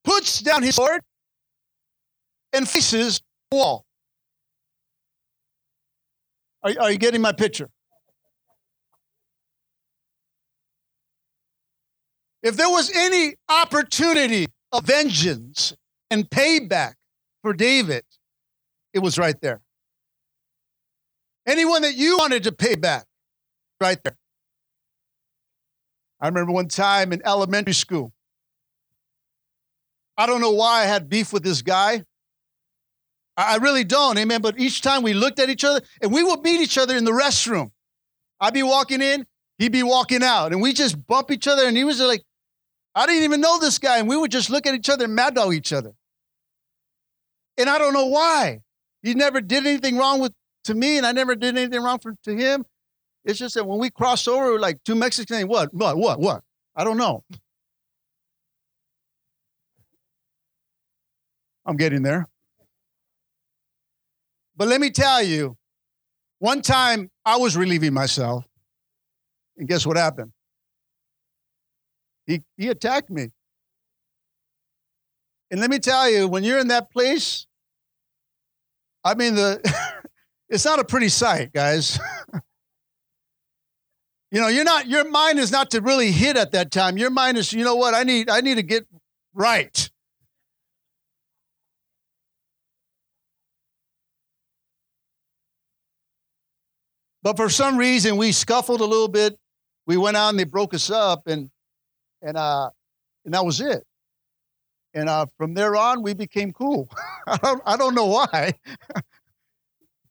puts 0.04 0.40
down 0.40 0.62
his 0.62 0.76
sword, 0.76 1.02
and 2.52 2.68
faces 2.68 3.20
the 3.50 3.56
wall. 3.56 3.84
Are, 6.62 6.72
are 6.80 6.92
you 6.92 6.98
getting 6.98 7.20
my 7.20 7.32
picture? 7.32 7.68
If 12.42 12.56
there 12.56 12.68
was 12.68 12.90
any 12.94 13.34
opportunity 13.48 14.46
of 14.72 14.84
vengeance 14.84 15.74
and 16.10 16.28
payback 16.28 16.94
for 17.42 17.52
David, 17.52 18.04
it 18.92 19.00
was 19.00 19.18
right 19.18 19.38
there. 19.40 19.60
Anyone 21.48 21.80
that 21.80 21.94
you 21.94 22.18
wanted 22.18 22.44
to 22.44 22.52
pay 22.52 22.74
back, 22.74 23.06
right 23.80 23.98
there. 24.04 24.18
I 26.20 26.28
remember 26.28 26.52
one 26.52 26.68
time 26.68 27.10
in 27.10 27.22
elementary 27.24 27.72
school. 27.72 28.12
I 30.18 30.26
don't 30.26 30.42
know 30.42 30.50
why 30.50 30.82
I 30.82 30.84
had 30.84 31.08
beef 31.08 31.32
with 31.32 31.42
this 31.42 31.62
guy. 31.62 32.04
I 33.38 33.56
really 33.56 33.84
don't, 33.84 34.18
amen. 34.18 34.42
But 34.42 34.60
each 34.60 34.82
time 34.82 35.02
we 35.02 35.14
looked 35.14 35.38
at 35.38 35.48
each 35.48 35.64
other, 35.64 35.80
and 36.02 36.12
we 36.12 36.22
would 36.22 36.42
meet 36.42 36.60
each 36.60 36.76
other 36.76 36.94
in 36.94 37.04
the 37.04 37.12
restroom. 37.12 37.70
I'd 38.40 38.52
be 38.52 38.62
walking 38.62 39.00
in, 39.00 39.26
he'd 39.56 39.72
be 39.72 39.82
walking 39.82 40.22
out, 40.22 40.52
and 40.52 40.60
we 40.60 40.74
just 40.74 41.06
bump 41.06 41.30
each 41.30 41.48
other. 41.48 41.66
And 41.66 41.76
he 41.76 41.84
was 41.84 41.98
like, 42.00 42.22
I 42.94 43.06
didn't 43.06 43.22
even 43.22 43.40
know 43.40 43.58
this 43.58 43.78
guy, 43.78 43.98
and 43.98 44.08
we 44.08 44.18
would 44.18 44.32
just 44.32 44.50
look 44.50 44.66
at 44.66 44.74
each 44.74 44.90
other 44.90 45.04
and 45.06 45.14
mad 45.14 45.36
dog 45.36 45.54
each 45.54 45.72
other. 45.72 45.94
And 47.56 47.70
I 47.70 47.78
don't 47.78 47.94
know 47.94 48.06
why. 48.06 48.60
He 49.02 49.14
never 49.14 49.40
did 49.40 49.66
anything 49.66 49.96
wrong 49.96 50.20
with 50.20 50.32
to 50.68 50.74
me, 50.74 50.98
and 50.98 51.06
I 51.06 51.12
never 51.12 51.34
did 51.34 51.56
anything 51.56 51.82
wrong 51.82 51.98
for, 51.98 52.14
to 52.24 52.36
him. 52.36 52.64
It's 53.24 53.38
just 53.38 53.54
that 53.56 53.64
when 53.66 53.78
we 53.78 53.90
cross 53.90 54.28
over, 54.28 54.58
like 54.58 54.82
two 54.84 54.94
Mexicans, 54.94 55.46
what, 55.46 55.72
what, 55.74 55.96
what, 55.96 56.20
what? 56.20 56.42
I 56.76 56.84
don't 56.84 56.96
know. 56.96 57.24
I'm 61.66 61.76
getting 61.76 62.02
there. 62.02 62.28
But 64.56 64.68
let 64.68 64.80
me 64.80 64.90
tell 64.90 65.22
you, 65.22 65.56
one 66.38 66.62
time 66.62 67.10
I 67.24 67.36
was 67.36 67.56
relieving 67.56 67.94
myself, 67.94 68.46
and 69.56 69.66
guess 69.66 69.86
what 69.86 69.96
happened? 69.96 70.32
He, 72.26 72.42
he 72.56 72.68
attacked 72.68 73.10
me. 73.10 73.30
And 75.50 75.60
let 75.60 75.70
me 75.70 75.78
tell 75.78 76.10
you, 76.10 76.28
when 76.28 76.44
you're 76.44 76.58
in 76.58 76.68
that 76.68 76.90
place, 76.90 77.46
I 79.02 79.14
mean, 79.14 79.34
the 79.34 79.60
it's 80.48 80.64
not 80.64 80.78
a 80.78 80.84
pretty 80.84 81.08
sight, 81.08 81.52
guys. 81.52 81.98
you 84.30 84.40
know, 84.40 84.48
you're 84.48 84.64
not 84.64 84.86
your 84.86 85.08
mind 85.08 85.38
is 85.38 85.52
not 85.52 85.70
to 85.72 85.80
really 85.80 86.10
hit 86.10 86.36
at 86.36 86.52
that 86.52 86.70
time. 86.70 86.96
Your 86.96 87.10
mind 87.10 87.36
is, 87.38 87.52
you 87.52 87.64
know 87.64 87.76
what, 87.76 87.94
I 87.94 88.02
need 88.02 88.30
I 88.30 88.40
need 88.40 88.56
to 88.56 88.62
get 88.62 88.86
right. 89.34 89.90
But 97.22 97.36
for 97.36 97.50
some 97.50 97.76
reason, 97.76 98.16
we 98.16 98.32
scuffled 98.32 98.80
a 98.80 98.86
little 98.86 99.08
bit. 99.08 99.38
We 99.86 99.96
went 99.96 100.16
out 100.16 100.30
and 100.30 100.38
they 100.38 100.44
broke 100.44 100.72
us 100.72 100.90
up, 100.90 101.26
and 101.26 101.50
and 102.22 102.36
uh, 102.36 102.70
and 103.24 103.34
that 103.34 103.44
was 103.44 103.60
it. 103.60 103.84
And 104.94 105.08
uh, 105.08 105.26
from 105.36 105.54
there 105.54 105.76
on, 105.76 106.02
we 106.02 106.14
became 106.14 106.52
cool. 106.52 106.88
I 107.26 107.36
don't 107.36 107.62
I 107.66 107.76
don't 107.76 107.94
know 107.94 108.06
why. 108.06 108.54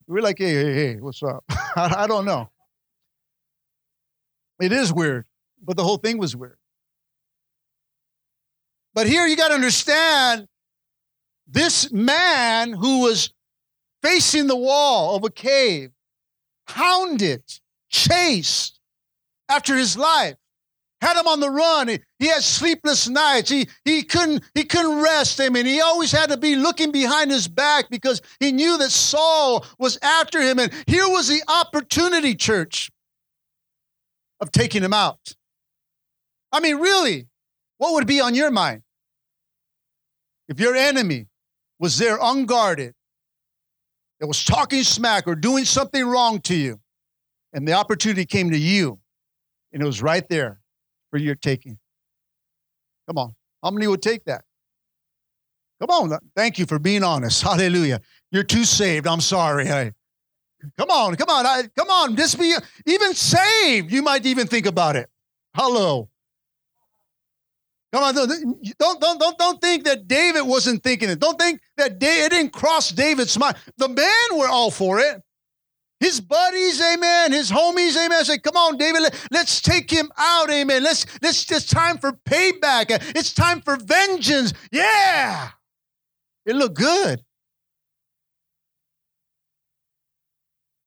We're 0.08 0.22
like, 0.22 0.40
hey, 0.40 0.54
hey, 0.54 0.74
hey, 0.74 0.96
what's 0.96 1.22
up? 1.22 1.44
I, 1.50 2.04
I 2.04 2.08
don't 2.08 2.26
know. 2.26 2.50
It 4.62 4.72
is 4.72 4.94
weird, 4.94 5.28
but 5.62 5.76
the 5.76 5.84
whole 5.84 5.98
thing 5.98 6.18
was 6.18 6.36
weird. 6.36 6.58
But 8.94 9.08
here 9.08 9.28
you 9.28 9.36
got 9.36 9.50
to 9.50 9.54
understand 9.54 10.48
this 11.46 11.92
man 11.92 12.72
who 12.74 13.02
was 13.02 13.34
facing 14.02 14.48
the 14.48 14.56
wall 14.56 15.16
of 15.16 15.24
a 15.24 15.30
cave 15.30 15.92
hounded, 16.68 17.44
chased 17.90 18.80
after 19.50 19.76
his 19.76 19.98
life, 19.98 20.36
had 21.02 21.20
him 21.20 21.28
on 21.28 21.40
the 21.40 21.50
run. 21.50 21.88
He, 21.88 22.00
he 22.20 22.28
had 22.28 22.42
sleepless 22.44 23.08
nights. 23.08 23.50
He, 23.50 23.68
he, 23.86 24.04
couldn't, 24.04 24.44
he 24.56 24.64
couldn't 24.64 25.02
rest. 25.02 25.40
I 25.40 25.50
mean, 25.50 25.66
he 25.66 25.80
always 25.80 26.12
had 26.12 26.30
to 26.30 26.38
be 26.38 26.56
looking 26.56 26.92
behind 26.92 27.30
his 27.30 27.48
back 27.48 27.90
because 27.90 28.22
he 28.40 28.52
knew 28.52 28.78
that 28.78 28.90
Saul 28.90 29.66
was 29.78 30.00
after 30.02 30.42
him. 30.42 30.60
And 30.60 30.72
here 30.88 31.08
was 31.08 31.28
the 31.28 31.42
opportunity, 31.48 32.34
church, 32.36 32.90
of 34.40 34.52
taking 34.52 34.84
him 34.84 34.94
out. 34.94 35.36
I 36.52 36.60
mean, 36.60 36.78
really, 36.78 37.28
what 37.78 37.94
would 37.94 38.08
be 38.08 38.20
on 38.20 38.34
your 38.34 38.50
mind 38.50 38.82
if 40.48 40.60
your 40.60 40.76
enemy 40.76 41.28
was 41.80 41.98
there 41.98 42.18
unguarded 42.20 42.94
that 44.20 44.28
was 44.28 44.44
talking 44.44 44.82
smack 44.82 45.28
or 45.28 45.36
doing 45.36 45.66
something 45.66 46.04
wrong 46.04 46.40
to 46.42 46.56
you, 46.56 46.80
and 47.54 47.68
the 47.68 47.74
opportunity 47.74 48.26
came 48.26 48.50
to 48.50 48.58
you, 48.58 49.00
and 49.72 49.84
it 49.84 49.86
was 49.86 50.02
right 50.02 50.28
there 50.30 50.60
for 51.18 51.24
your 51.24 51.36
taking. 51.36 51.80
Come 53.08 53.18
on. 53.18 53.36
How 53.64 53.72
many 53.72 53.88
would 53.88 54.02
take 54.02 54.24
that? 54.26 54.44
Come 55.82 55.90
on. 55.90 56.20
Thank 56.36 56.60
you 56.60 56.66
for 56.66 56.78
being 56.78 57.04
honest. 57.04 57.42
Hallelujah. 57.50 58.02
You're 58.32 58.44
too 58.44 58.66
saved. 58.66 59.08
I'm 59.08 59.22
sorry. 59.22 59.70
I, 59.72 59.94
Come 60.76 60.90
on, 60.90 61.16
come 61.16 61.30
on, 61.30 61.46
I, 61.46 61.70
come 61.78 61.88
on. 61.88 62.16
Just 62.16 62.40
be 62.40 62.52
even 62.88 63.14
saved. 63.14 63.92
You 63.92 64.02
might 64.02 64.26
even 64.26 64.48
think 64.48 64.66
about 64.66 64.96
it. 64.96 65.08
Hello. 65.54 66.10
Come 67.94 68.04
on, 68.04 68.16
don't, 68.16 69.00
don't, 69.00 69.20
don't, 69.20 69.38
don't 69.38 69.62
think 69.62 69.86
that 69.86 70.08
David 70.08 70.42
wasn't 70.42 70.82
thinking 70.84 71.10
it. 71.10 71.20
Don't 71.20 71.40
think 71.40 71.62
that 71.78 72.00
David, 72.00 72.26
it 72.26 72.30
didn't 72.32 72.54
cross 72.54 72.90
David's 72.90 73.38
mind. 73.38 73.56
The 73.78 73.88
men 73.88 74.40
were 74.40 74.48
all 74.48 74.72
for 74.72 75.00
it. 75.00 75.22
His 76.00 76.22
buddies, 76.22 76.80
amen. 76.80 77.32
His 77.32 77.52
homies, 77.52 77.98
amen. 77.98 78.20
I 78.20 78.24
Say, 78.24 78.38
come 78.38 78.56
on, 78.56 78.78
David, 78.78 79.02
let, 79.02 79.44
us 79.44 79.62
take 79.62 79.90
him 79.90 80.12
out, 80.18 80.50
amen. 80.52 80.84
Let's, 80.84 81.06
let's 81.22 81.44
just 81.44 81.72
time 81.72 81.98
for 81.98 82.12
payback. 82.12 82.88
It's 83.16 83.34
time 83.34 83.62
for 83.62 83.78
vengeance. 83.78 84.54
Yeah. 84.72 85.50
It 86.46 86.56
looked 86.56 86.78
good. 86.78 87.24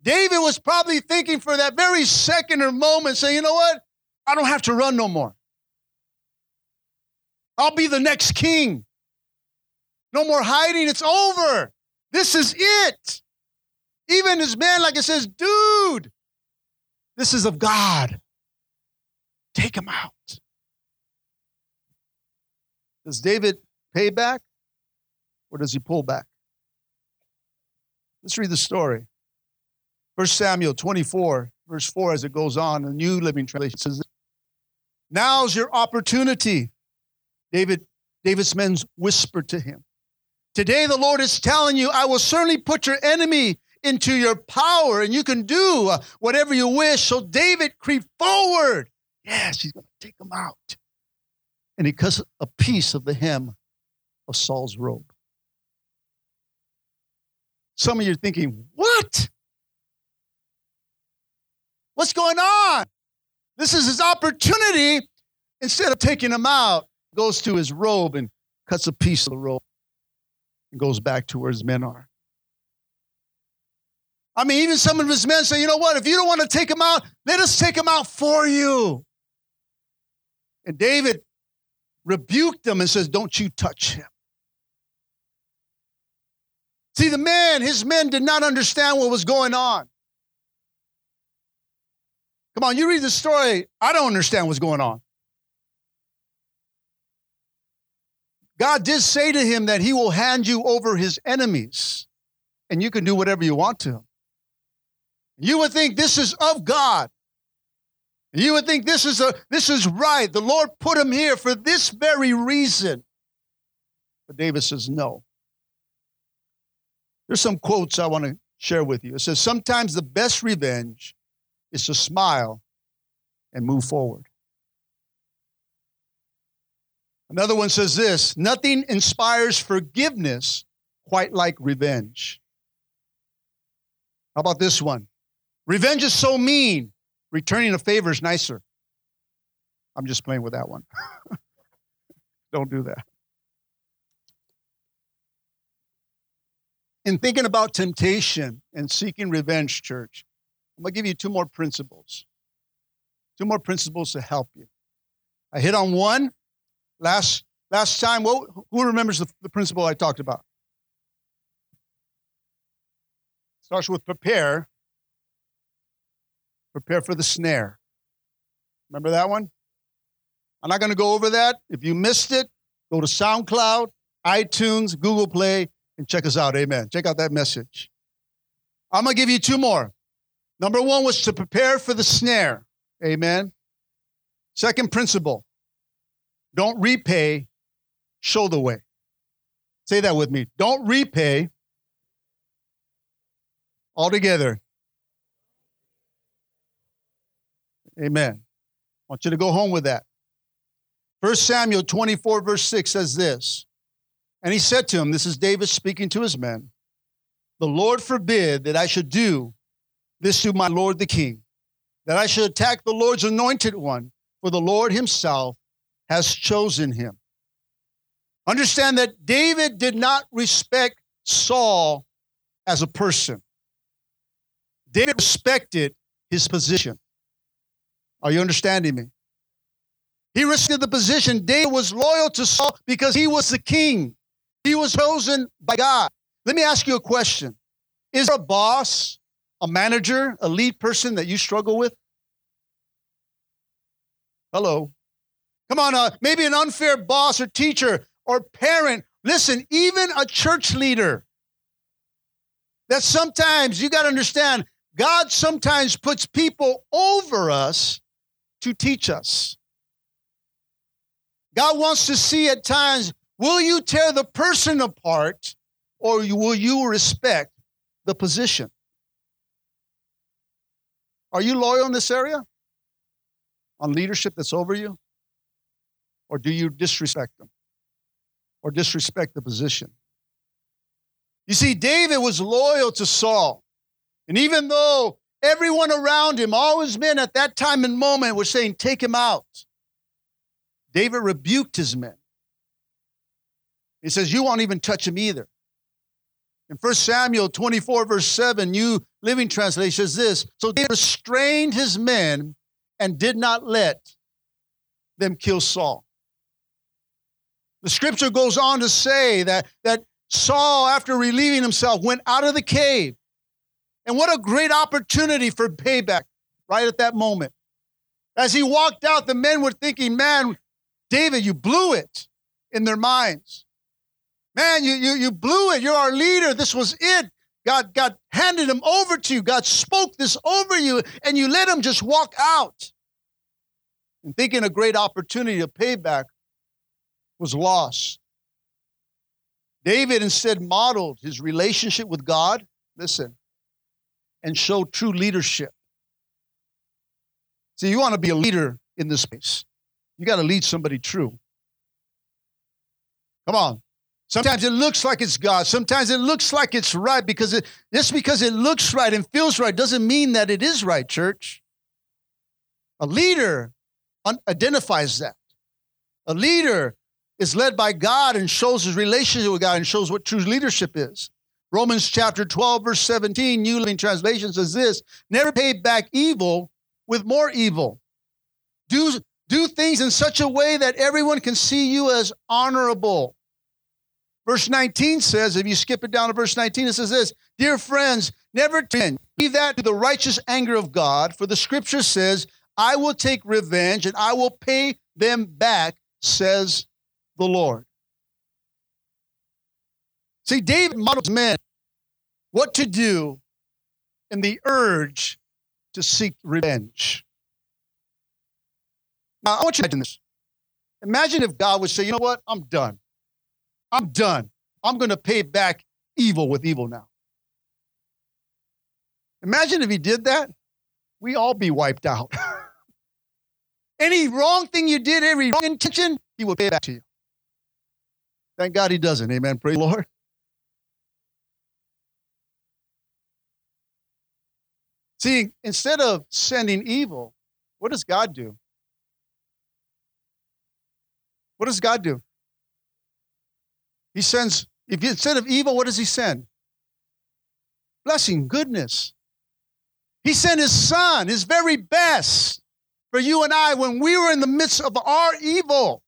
David 0.02 0.38
was 0.38 0.58
probably 0.58 1.00
thinking 1.00 1.40
for 1.40 1.56
that 1.56 1.76
very 1.76 2.04
second 2.04 2.62
or 2.62 2.72
moment, 2.72 3.16
saying, 3.16 3.34
you 3.34 3.42
know 3.42 3.54
what? 3.54 3.82
I 4.26 4.34
don't 4.34 4.46
have 4.46 4.62
to 4.62 4.74
run 4.74 4.96
no 4.96 5.08
more. 5.08 5.34
I'll 7.58 7.74
be 7.74 7.88
the 7.88 8.00
next 8.00 8.32
king. 8.34 8.84
No 10.12 10.24
more 10.24 10.42
hiding. 10.42 10.88
It's 10.88 11.02
over. 11.02 11.72
This 12.12 12.34
is 12.34 12.54
it. 12.56 13.20
Even 14.10 14.40
his 14.40 14.56
man, 14.56 14.82
like 14.82 14.96
it 14.96 15.04
says, 15.04 15.26
dude, 15.26 16.10
this 17.16 17.32
is 17.32 17.44
of 17.44 17.58
God. 17.58 18.20
Take 19.54 19.76
him 19.76 19.88
out. 19.88 20.12
Does 23.04 23.20
David 23.20 23.58
pay 23.94 24.10
back 24.10 24.42
or 25.50 25.58
does 25.58 25.72
he 25.72 25.78
pull 25.78 26.02
back? 26.02 26.26
Let's 28.22 28.36
read 28.36 28.50
the 28.50 28.56
story. 28.56 29.06
1 30.16 30.26
Samuel 30.26 30.74
24, 30.74 31.50
verse 31.68 31.90
4, 31.90 32.12
as 32.12 32.24
it 32.24 32.32
goes 32.32 32.56
on, 32.56 32.82
the 32.82 32.92
New 32.92 33.20
Living 33.20 33.46
Translation 33.46 33.78
says, 33.78 34.02
Now's 35.10 35.54
your 35.56 35.72
opportunity. 35.72 36.70
David, 37.52 37.86
David's 38.24 38.54
men 38.54 38.76
whispered 38.96 39.48
to 39.48 39.60
him. 39.60 39.84
Today 40.54 40.86
the 40.86 40.96
Lord 40.96 41.20
is 41.20 41.40
telling 41.40 41.76
you, 41.76 41.90
I 41.90 42.04
will 42.04 42.18
certainly 42.18 42.58
put 42.58 42.86
your 42.86 42.98
enemy 43.02 43.58
into 43.82 44.14
your 44.14 44.36
power 44.36 45.02
and 45.02 45.12
you 45.12 45.24
can 45.24 45.42
do 45.42 45.88
uh, 45.90 45.98
whatever 46.18 46.54
you 46.54 46.68
wish. 46.68 47.02
So 47.02 47.20
David 47.20 47.78
creeped 47.78 48.08
forward. 48.18 48.88
Yes, 49.24 49.60
he's 49.60 49.72
going 49.72 49.86
to 50.00 50.06
take 50.06 50.14
him 50.20 50.30
out. 50.34 50.76
And 51.78 51.86
he 51.86 51.92
cuts 51.92 52.22
a 52.40 52.46
piece 52.46 52.94
of 52.94 53.04
the 53.04 53.14
hem 53.14 53.56
of 54.28 54.36
Saul's 54.36 54.76
robe. 54.76 55.12
Some 57.76 57.98
of 57.98 58.06
you 58.06 58.12
are 58.12 58.16
thinking, 58.16 58.66
what? 58.74 59.30
What's 61.94 62.12
going 62.12 62.38
on? 62.38 62.84
This 63.56 63.72
is 63.72 63.86
his 63.86 64.00
opportunity. 64.00 65.06
Instead 65.62 65.92
of 65.92 65.98
taking 65.98 66.32
him 66.32 66.44
out, 66.44 66.88
goes 67.14 67.40
to 67.42 67.56
his 67.56 67.72
robe 67.72 68.14
and 68.14 68.28
cuts 68.68 68.86
a 68.86 68.92
piece 68.92 69.26
of 69.26 69.30
the 69.30 69.38
robe 69.38 69.62
and 70.72 70.80
goes 70.80 71.00
back 71.00 71.26
to 71.28 71.38
where 71.38 71.50
his 71.50 71.64
men 71.64 71.82
are. 71.82 72.09
I 74.36 74.44
mean, 74.44 74.62
even 74.62 74.76
some 74.76 75.00
of 75.00 75.08
his 75.08 75.26
men 75.26 75.44
say, 75.44 75.60
you 75.60 75.66
know 75.66 75.76
what, 75.76 75.96
if 75.96 76.06
you 76.06 76.16
don't 76.16 76.26
want 76.28 76.40
to 76.40 76.48
take 76.48 76.70
him 76.70 76.80
out, 76.80 77.02
let 77.26 77.40
us 77.40 77.58
take 77.58 77.76
him 77.76 77.88
out 77.88 78.06
for 78.06 78.46
you. 78.46 79.04
And 80.64 80.78
David 80.78 81.22
rebuked 82.04 82.64
them 82.64 82.80
and 82.80 82.88
says, 82.88 83.08
don't 83.08 83.38
you 83.38 83.50
touch 83.50 83.94
him. 83.94 84.06
See, 86.96 87.08
the 87.08 87.18
man, 87.18 87.62
his 87.62 87.84
men 87.84 88.08
did 88.08 88.22
not 88.22 88.42
understand 88.42 88.98
what 88.98 89.10
was 89.10 89.24
going 89.24 89.54
on. 89.54 89.88
Come 92.54 92.64
on, 92.64 92.76
you 92.76 92.88
read 92.88 93.02
the 93.02 93.10
story. 93.10 93.66
I 93.80 93.92
don't 93.92 94.08
understand 94.08 94.46
what's 94.46 94.58
going 94.58 94.80
on. 94.80 95.00
God 98.58 98.84
did 98.84 99.00
say 99.00 99.32
to 99.32 99.40
him 99.40 99.66
that 99.66 99.80
he 99.80 99.94
will 99.94 100.10
hand 100.10 100.46
you 100.46 100.62
over 100.64 100.96
his 100.96 101.18
enemies 101.24 102.06
and 102.68 102.82
you 102.82 102.90
can 102.90 103.04
do 103.04 103.14
whatever 103.14 103.42
you 103.42 103.54
want 103.54 103.78
to 103.80 103.90
him. 103.90 104.04
You 105.42 105.58
would 105.60 105.72
think 105.72 105.96
this 105.96 106.18
is 106.18 106.34
of 106.34 106.64
God. 106.64 107.10
You 108.34 108.52
would 108.52 108.66
think 108.66 108.84
this 108.84 109.06
is 109.06 109.22
a 109.22 109.34
this 109.48 109.70
is 109.70 109.86
right. 109.86 110.30
The 110.30 110.40
Lord 110.40 110.68
put 110.78 110.98
him 110.98 111.10
here 111.10 111.36
for 111.36 111.54
this 111.54 111.88
very 111.88 112.34
reason. 112.34 113.02
But 114.28 114.36
David 114.36 114.62
says 114.62 114.90
no. 114.90 115.24
There's 117.26 117.40
some 117.40 117.58
quotes 117.58 117.98
I 117.98 118.06
want 118.06 118.24
to 118.26 118.38
share 118.58 118.84
with 118.84 119.02
you. 119.02 119.14
It 119.14 119.20
says 119.20 119.40
sometimes 119.40 119.94
the 119.94 120.02
best 120.02 120.42
revenge 120.42 121.16
is 121.72 121.86
to 121.86 121.94
smile 121.94 122.60
and 123.54 123.64
move 123.64 123.84
forward. 123.84 124.26
Another 127.30 127.54
one 127.54 127.70
says 127.70 127.96
this 127.96 128.36
nothing 128.36 128.84
inspires 128.90 129.58
forgiveness 129.58 130.66
quite 131.08 131.32
like 131.32 131.56
revenge. 131.58 132.42
How 134.36 134.42
about 134.42 134.58
this 134.58 134.82
one? 134.82 135.06
Revenge 135.66 136.02
is 136.02 136.12
so 136.12 136.36
mean, 136.36 136.92
returning 137.30 137.74
a 137.74 137.78
favor 137.78 138.10
is 138.10 138.22
nicer. 138.22 138.62
I'm 139.96 140.06
just 140.06 140.24
playing 140.24 140.42
with 140.42 140.52
that 140.52 140.68
one. 140.68 140.84
Don't 142.52 142.70
do 142.70 142.82
that. 142.84 143.04
In 147.04 147.18
thinking 147.18 147.44
about 147.44 147.72
temptation 147.72 148.62
and 148.74 148.90
seeking 148.90 149.30
revenge, 149.30 149.82
church, 149.82 150.24
I'm 150.76 150.82
going 150.82 150.92
to 150.92 150.98
give 150.98 151.06
you 151.06 151.14
two 151.14 151.28
more 151.28 151.46
principles. 151.46 152.26
Two 153.38 153.46
more 153.46 153.58
principles 153.58 154.12
to 154.12 154.20
help 154.20 154.48
you. 154.54 154.66
I 155.52 155.60
hit 155.60 155.74
on 155.74 155.92
one 155.92 156.32
last 157.00 157.44
last 157.70 158.00
time. 158.00 158.22
Who 158.24 158.82
remembers 158.84 159.18
the, 159.18 159.26
the 159.42 159.48
principle 159.48 159.84
I 159.84 159.94
talked 159.94 160.20
about? 160.20 160.44
Starts 163.62 163.88
with 163.88 164.04
prepare. 164.04 164.68
Prepare 166.72 167.02
for 167.02 167.14
the 167.14 167.22
snare. 167.22 167.78
Remember 168.90 169.10
that 169.10 169.28
one? 169.28 169.50
I'm 170.62 170.68
not 170.68 170.80
going 170.80 170.90
to 170.90 170.96
go 170.96 171.14
over 171.14 171.30
that. 171.30 171.56
If 171.68 171.84
you 171.84 171.94
missed 171.94 172.32
it, 172.32 172.48
go 172.92 173.00
to 173.00 173.06
SoundCloud, 173.06 173.88
iTunes, 174.26 174.98
Google 174.98 175.26
Play, 175.26 175.68
and 175.98 176.06
check 176.08 176.26
us 176.26 176.36
out. 176.36 176.56
Amen. 176.56 176.88
Check 176.90 177.06
out 177.06 177.16
that 177.18 177.32
message. 177.32 177.90
I'm 178.92 179.04
going 179.04 179.14
to 179.14 179.20
give 179.20 179.30
you 179.30 179.38
two 179.38 179.58
more. 179.58 179.92
Number 180.58 180.82
one 180.82 181.04
was 181.04 181.22
to 181.22 181.32
prepare 181.32 181.78
for 181.78 181.94
the 181.94 182.04
snare. 182.04 182.64
Amen. 183.04 183.52
Second 184.54 184.92
principle 184.92 185.44
don't 186.54 186.78
repay, 186.80 187.46
show 188.20 188.48
the 188.48 188.60
way. 188.60 188.82
Say 189.86 190.00
that 190.00 190.16
with 190.16 190.30
me. 190.30 190.46
Don't 190.58 190.86
repay 190.86 191.48
altogether. 193.96 194.60
Amen. 197.98 198.40
I 198.40 199.04
want 199.08 199.24
you 199.24 199.30
to 199.30 199.36
go 199.36 199.50
home 199.50 199.70
with 199.70 199.84
that. 199.84 200.04
First 201.22 201.46
Samuel 201.46 201.82
24, 201.82 202.42
verse 202.42 202.62
6 202.62 202.90
says 202.90 203.14
this. 203.14 203.66
And 204.42 204.52
he 204.52 204.58
said 204.58 204.88
to 204.88 204.98
him, 204.98 205.10
This 205.10 205.26
is 205.26 205.36
David 205.36 205.68
speaking 205.68 206.08
to 206.10 206.22
his 206.22 206.38
men, 206.38 206.70
The 207.58 207.66
Lord 207.66 208.02
forbid 208.02 208.64
that 208.64 208.76
I 208.76 208.86
should 208.86 209.08
do 209.10 209.52
this 210.20 210.42
to 210.42 210.52
my 210.52 210.68
Lord 210.68 210.98
the 210.98 211.06
king, 211.06 211.42
that 212.06 212.16
I 212.16 212.26
should 212.26 212.44
attack 212.44 212.84
the 212.84 212.92
Lord's 212.92 213.24
anointed 213.24 213.74
one, 213.74 214.12
for 214.40 214.50
the 214.50 214.60
Lord 214.60 214.92
himself 214.92 215.56
has 216.08 216.34
chosen 216.34 216.92
him. 216.92 217.18
Understand 218.46 218.98
that 218.98 219.24
David 219.24 219.78
did 219.78 219.94
not 219.94 220.24
respect 220.32 220.96
Saul 221.24 222.06
as 222.66 222.82
a 222.82 222.86
person, 222.86 223.42
David 224.90 225.16
respected 225.18 225.94
his 226.30 226.48
position. 226.48 226.98
Are 228.22 228.30
you 228.30 228.40
understanding 228.40 228.94
me? 228.94 229.02
He 230.34 230.44
respected 230.44 230.80
the 230.80 230.88
position. 230.88 231.44
David 231.44 231.72
was 231.72 231.92
loyal 231.92 232.30
to 232.30 232.46
Saul 232.46 232.76
because 232.86 233.14
he 233.14 233.26
was 233.26 233.48
the 233.48 233.58
king. 233.58 234.14
He 234.62 234.74
was 234.74 234.92
chosen 234.92 235.48
by 235.60 235.76
God. 235.76 236.10
Let 236.46 236.54
me 236.54 236.62
ask 236.62 236.86
you 236.86 236.96
a 236.96 237.00
question. 237.00 237.56
Is 238.12 238.26
there 238.26 238.36
a 238.36 238.38
boss 238.38 239.18
a 239.60 239.68
manager, 239.68 240.36
a 240.40 240.48
lead 240.48 240.78
person 240.80 241.16
that 241.16 241.26
you 241.26 241.36
struggle 241.36 241.76
with? 241.76 241.94
Hello. 244.52 244.92
Come 245.68 245.78
on, 245.78 245.94
uh, 245.94 246.10
maybe 246.20 246.44
an 246.44 246.54
unfair 246.54 246.96
boss 246.96 247.40
or 247.40 247.46
teacher 247.46 248.06
or 248.26 248.40
parent. 248.40 249.04
Listen, 249.22 249.66
even 249.70 250.10
a 250.16 250.26
church 250.26 250.74
leader. 250.74 251.24
That 252.88 253.02
sometimes 253.02 253.80
you 253.80 253.88
got 253.88 254.02
to 254.02 254.08
understand, 254.08 254.64
God 254.96 255.30
sometimes 255.30 255.96
puts 255.96 256.26
people 256.26 256.84
over 256.92 257.50
us 257.50 257.99
to 258.60 258.74
teach 258.74 259.10
us. 259.10 259.56
God 261.54 261.78
wants 261.78 262.06
to 262.06 262.16
see 262.16 262.48
at 262.48 262.64
times 262.64 263.12
will 263.38 263.60
you 263.60 263.80
tear 263.80 264.12
the 264.12 264.24
person 264.24 264.80
apart 264.80 265.54
or 265.98 266.18
will 266.18 266.54
you 266.54 266.88
respect 266.88 267.52
the 268.04 268.14
position? 268.14 268.70
Are 271.32 271.42
you 271.42 271.58
loyal 271.58 271.86
in 271.86 271.92
this 271.92 272.10
area? 272.10 272.42
On 273.78 273.92
leadership 273.92 274.34
that's 274.36 274.52
over 274.52 274.74
you? 274.74 274.98
Or 276.28 276.38
do 276.38 276.52
you 276.52 276.70
disrespect 276.70 277.38
them? 277.38 277.50
Or 278.62 278.70
disrespect 278.70 279.34
the 279.34 279.42
position? 279.42 279.90
You 281.46 281.54
see, 281.54 281.74
David 281.74 282.18
was 282.18 282.40
loyal 282.40 282.92
to 282.92 283.06
Saul. 283.06 283.64
And 284.28 284.38
even 284.38 284.68
though 284.68 285.18
everyone 285.42 285.92
around 285.92 286.38
him, 286.38 286.54
all 286.54 286.80
his 286.80 286.98
men 286.98 287.18
at 287.18 287.34
that 287.34 287.56
time 287.56 287.84
and 287.84 287.98
moment, 287.98 288.36
were 288.36 288.44
saying, 288.44 288.74
Take 288.74 289.02
him 289.02 289.14
out, 289.14 289.46
David 290.92 291.18
rebuked 291.18 291.76
his 291.76 291.96
men. 291.96 292.14
He 294.02 294.08
says, 294.08 294.32
You 294.32 294.42
won't 294.42 294.60
even 294.60 294.80
touch 294.80 295.06
him 295.06 295.18
either. 295.18 295.48
In 296.68 296.76
1 296.80 296.94
Samuel 296.94 297.48
24, 297.48 298.06
verse 298.06 298.26
7, 298.26 298.70
New 298.70 299.04
Living 299.22 299.48
Translation 299.48 300.06
says 300.06 300.14
this 300.14 300.46
So 300.58 300.72
David 300.72 300.90
restrained 300.90 301.74
his 301.74 301.98
men 301.98 302.54
and 302.98 303.18
did 303.18 303.36
not 303.36 303.66
let 303.66 304.00
them 305.18 305.36
kill 305.36 305.60
Saul. 305.60 306.04
The 307.82 307.90
scripture 307.90 308.30
goes 308.30 308.58
on 308.58 308.80
to 308.80 308.88
say 308.88 309.42
that, 309.42 309.66
that 309.84 310.04
Saul, 310.28 310.86
after 310.86 311.16
relieving 311.16 311.62
himself, 311.62 312.02
went 312.02 312.20
out 312.26 312.44
of 312.44 312.54
the 312.54 312.62
cave. 312.62 313.16
And 314.06 314.16
what 314.16 314.32
a 314.32 314.38
great 314.38 314.72
opportunity 314.72 315.50
for 315.50 315.68
payback 315.68 316.22
right 316.68 316.86
at 316.86 316.98
that 316.98 317.14
moment. 317.14 317.52
As 318.36 318.52
he 318.52 318.62
walked 318.62 319.04
out, 319.04 319.26
the 319.26 319.34
men 319.34 319.62
were 319.62 319.72
thinking, 319.72 320.16
man, 320.16 320.56
David, 321.10 321.44
you 321.44 321.52
blew 321.52 321.92
it 321.92 322.28
in 322.72 322.84
their 322.84 322.96
minds. 322.96 323.64
Man, 324.54 324.84
you, 324.84 324.92
you, 324.94 325.10
you 325.12 325.30
blew 325.30 325.72
it. 325.72 325.82
You're 325.82 325.94
our 325.94 326.12
leader. 326.12 326.54
This 326.54 326.74
was 326.74 326.96
it. 326.98 327.30
God, 327.66 327.92
God 327.92 328.16
handed 328.32 328.68
him 328.68 328.82
over 328.82 329.18
to 329.18 329.34
you. 329.34 329.42
God 329.42 329.66
spoke 329.66 330.16
this 330.16 330.36
over 330.44 330.78
you, 330.78 331.02
and 331.24 331.36
you 331.36 331.48
let 331.48 331.68
him 331.68 331.82
just 331.82 332.02
walk 332.02 332.34
out. 332.38 332.92
And 334.24 334.34
thinking 334.36 334.64
a 334.64 334.70
great 334.70 334.96
opportunity 334.96 335.60
of 335.60 335.72
payback 335.74 336.24
was 337.38 337.54
lost. 337.54 338.18
David 339.84 340.22
instead 340.22 340.60
modeled 340.60 341.18
his 341.22 341.40
relationship 341.40 342.06
with 342.06 342.24
God, 342.24 342.66
listen, 342.96 343.36
and 344.42 344.56
show 344.56 344.84
true 344.84 345.12
leadership. 345.12 345.70
See, 347.76 347.88
you 347.88 347.98
want 347.98 348.14
to 348.14 348.20
be 348.20 348.30
a 348.30 348.34
leader 348.34 348.78
in 348.96 349.08
this 349.08 349.22
space, 349.22 349.64
you 350.18 350.26
got 350.26 350.36
to 350.36 350.42
lead 350.42 350.64
somebody 350.64 350.98
true. 350.98 351.38
Come 353.46 353.56
on. 353.56 353.82
Sometimes 354.28 354.62
it 354.62 354.70
looks 354.70 355.04
like 355.04 355.22
it's 355.22 355.36
God. 355.36 355.66
Sometimes 355.66 356.08
it 356.10 356.18
looks 356.18 356.52
like 356.52 356.76
it's 356.76 356.94
right 356.94 357.26
because 357.26 357.52
it, 357.52 357.66
just 357.92 358.12
because 358.12 358.42
it 358.42 358.52
looks 358.52 358.94
right 358.94 359.12
and 359.12 359.26
feels 359.32 359.58
right 359.58 359.74
doesn't 359.74 360.06
mean 360.06 360.34
that 360.34 360.50
it 360.50 360.62
is 360.62 360.84
right, 360.84 361.08
church. 361.08 361.62
A 363.00 363.06
leader 363.06 363.72
identifies 364.46 365.18
that. 365.18 365.34
A 366.28 366.34
leader 366.34 366.94
is 367.40 367.56
led 367.56 367.76
by 367.76 367.92
God 367.92 368.36
and 368.36 368.48
shows 368.48 368.84
his 368.84 368.94
relationship 368.94 369.50
with 369.50 369.62
God 369.62 369.78
and 369.78 369.86
shows 369.86 370.12
what 370.12 370.24
true 370.24 370.38
leadership 370.38 370.92
is. 370.94 371.30
Romans 371.72 372.08
chapter 372.08 372.44
12, 372.44 372.84
verse 372.84 373.00
17, 373.00 373.62
New 373.62 373.78
Living 373.78 373.96
Translation 373.96 374.52
says 374.52 374.72
this 374.72 375.02
Never 375.30 375.52
pay 375.52 375.74
back 375.74 376.08
evil 376.12 376.70
with 377.06 377.24
more 377.24 377.50
evil. 377.50 378.00
Do, 378.88 379.20
do 379.48 379.68
things 379.68 380.00
in 380.00 380.10
such 380.10 380.40
a 380.40 380.48
way 380.48 380.76
that 380.76 380.96
everyone 380.96 381.40
can 381.40 381.54
see 381.54 381.92
you 381.92 382.10
as 382.10 382.32
honorable. 382.48 383.36
Verse 384.46 384.68
19 384.68 385.20
says, 385.20 385.56
if 385.56 385.66
you 385.66 385.76
skip 385.76 386.02
it 386.02 386.10
down 386.10 386.28
to 386.28 386.34
verse 386.34 386.56
19, 386.56 386.88
it 386.88 386.92
says 386.94 387.10
this 387.10 387.32
Dear 387.58 387.78
friends, 387.78 388.32
never 388.52 388.82
tend, 388.82 389.18
leave 389.38 389.52
that 389.52 389.76
to 389.76 389.82
the 389.82 389.94
righteous 389.94 390.40
anger 390.48 390.74
of 390.74 390.90
God, 390.90 391.36
for 391.36 391.46
the 391.46 391.56
scripture 391.56 392.02
says, 392.02 392.46
I 392.76 392.96
will 392.96 393.14
take 393.14 393.42
revenge 393.44 394.06
and 394.06 394.16
I 394.16 394.32
will 394.32 394.50
pay 394.50 394.98
them 395.14 395.44
back, 395.44 395.96
says 396.22 396.86
the 397.38 397.46
Lord. 397.46 397.84
See, 400.50 400.60
David 400.60 400.98
models 400.98 401.30
men 401.30 401.58
what 402.50 402.74
to 402.74 402.84
do 402.84 403.38
in 404.32 404.40
the 404.40 404.58
urge 404.64 405.38
to 405.94 406.02
seek 406.02 406.34
revenge. 406.42 407.24
Now, 409.44 409.58
I 409.60 409.62
want 409.62 409.78
you 409.78 409.84
to 409.84 409.86
imagine 409.86 410.00
this. 410.00 410.18
Imagine 411.04 411.44
if 411.44 411.56
God 411.56 411.80
would 411.80 411.90
say, 411.90 412.02
you 412.02 412.10
know 412.10 412.18
what? 412.18 412.42
I'm 412.48 412.62
done. 412.62 412.98
I'm 413.92 414.08
done. 414.08 414.50
I'm 414.82 414.98
going 414.98 415.10
to 415.10 415.16
pay 415.16 415.42
back 415.42 415.84
evil 416.16 416.48
with 416.48 416.64
evil 416.64 416.88
now. 416.88 417.06
Imagine 419.44 419.82
if 419.82 419.90
he 419.90 419.98
did 419.98 420.24
that. 420.24 420.50
We 421.20 421.36
all 421.36 421.54
be 421.54 421.70
wiped 421.70 422.06
out. 422.06 422.34
Any 424.00 424.26
wrong 424.26 424.66
thing 424.66 424.88
you 424.88 424.98
did, 424.98 425.22
every 425.22 425.52
wrong 425.52 425.62
intention, 425.62 426.18
he 426.38 426.44
will 426.44 426.56
pay 426.56 426.70
back 426.70 426.82
to 426.82 426.92
you. 426.94 427.02
Thank 428.58 428.74
God 428.74 428.90
he 428.90 428.98
doesn't. 428.98 429.30
Amen. 429.30 429.56
Praise 429.56 429.76
the 429.76 429.84
Lord. 429.84 430.06
See, 435.20 435.50
instead 435.62 436.00
of 436.00 436.24
sending 436.30 436.86
evil, 436.86 437.34
what 437.78 437.92
does 437.92 438.04
God 438.04 438.34
do? 438.34 438.56
What 441.58 441.66
does 441.66 441.80
God 441.80 442.02
do? 442.02 442.22
He 444.14 444.22
sends, 444.22 444.66
if 444.88 445.04
instead 445.04 445.36
of 445.36 445.46
evil, 445.46 445.76
what 445.76 445.86
does 445.86 445.98
he 445.98 446.06
send? 446.06 446.46
Blessing, 448.04 448.48
goodness. 448.48 449.12
He 450.24 450.32
sent 450.32 450.58
his 450.58 450.72
son, 450.72 451.28
his 451.28 451.44
very 451.44 451.76
best, 451.76 452.62
for 453.10 453.20
you 453.20 453.44
and 453.44 453.52
I 453.52 453.74
when 453.74 453.98
we 453.98 454.16
were 454.16 454.32
in 454.32 454.40
the 454.40 454.46
midst 454.46 454.80
of 454.80 454.96
our 454.96 455.32
evil. 455.42 456.02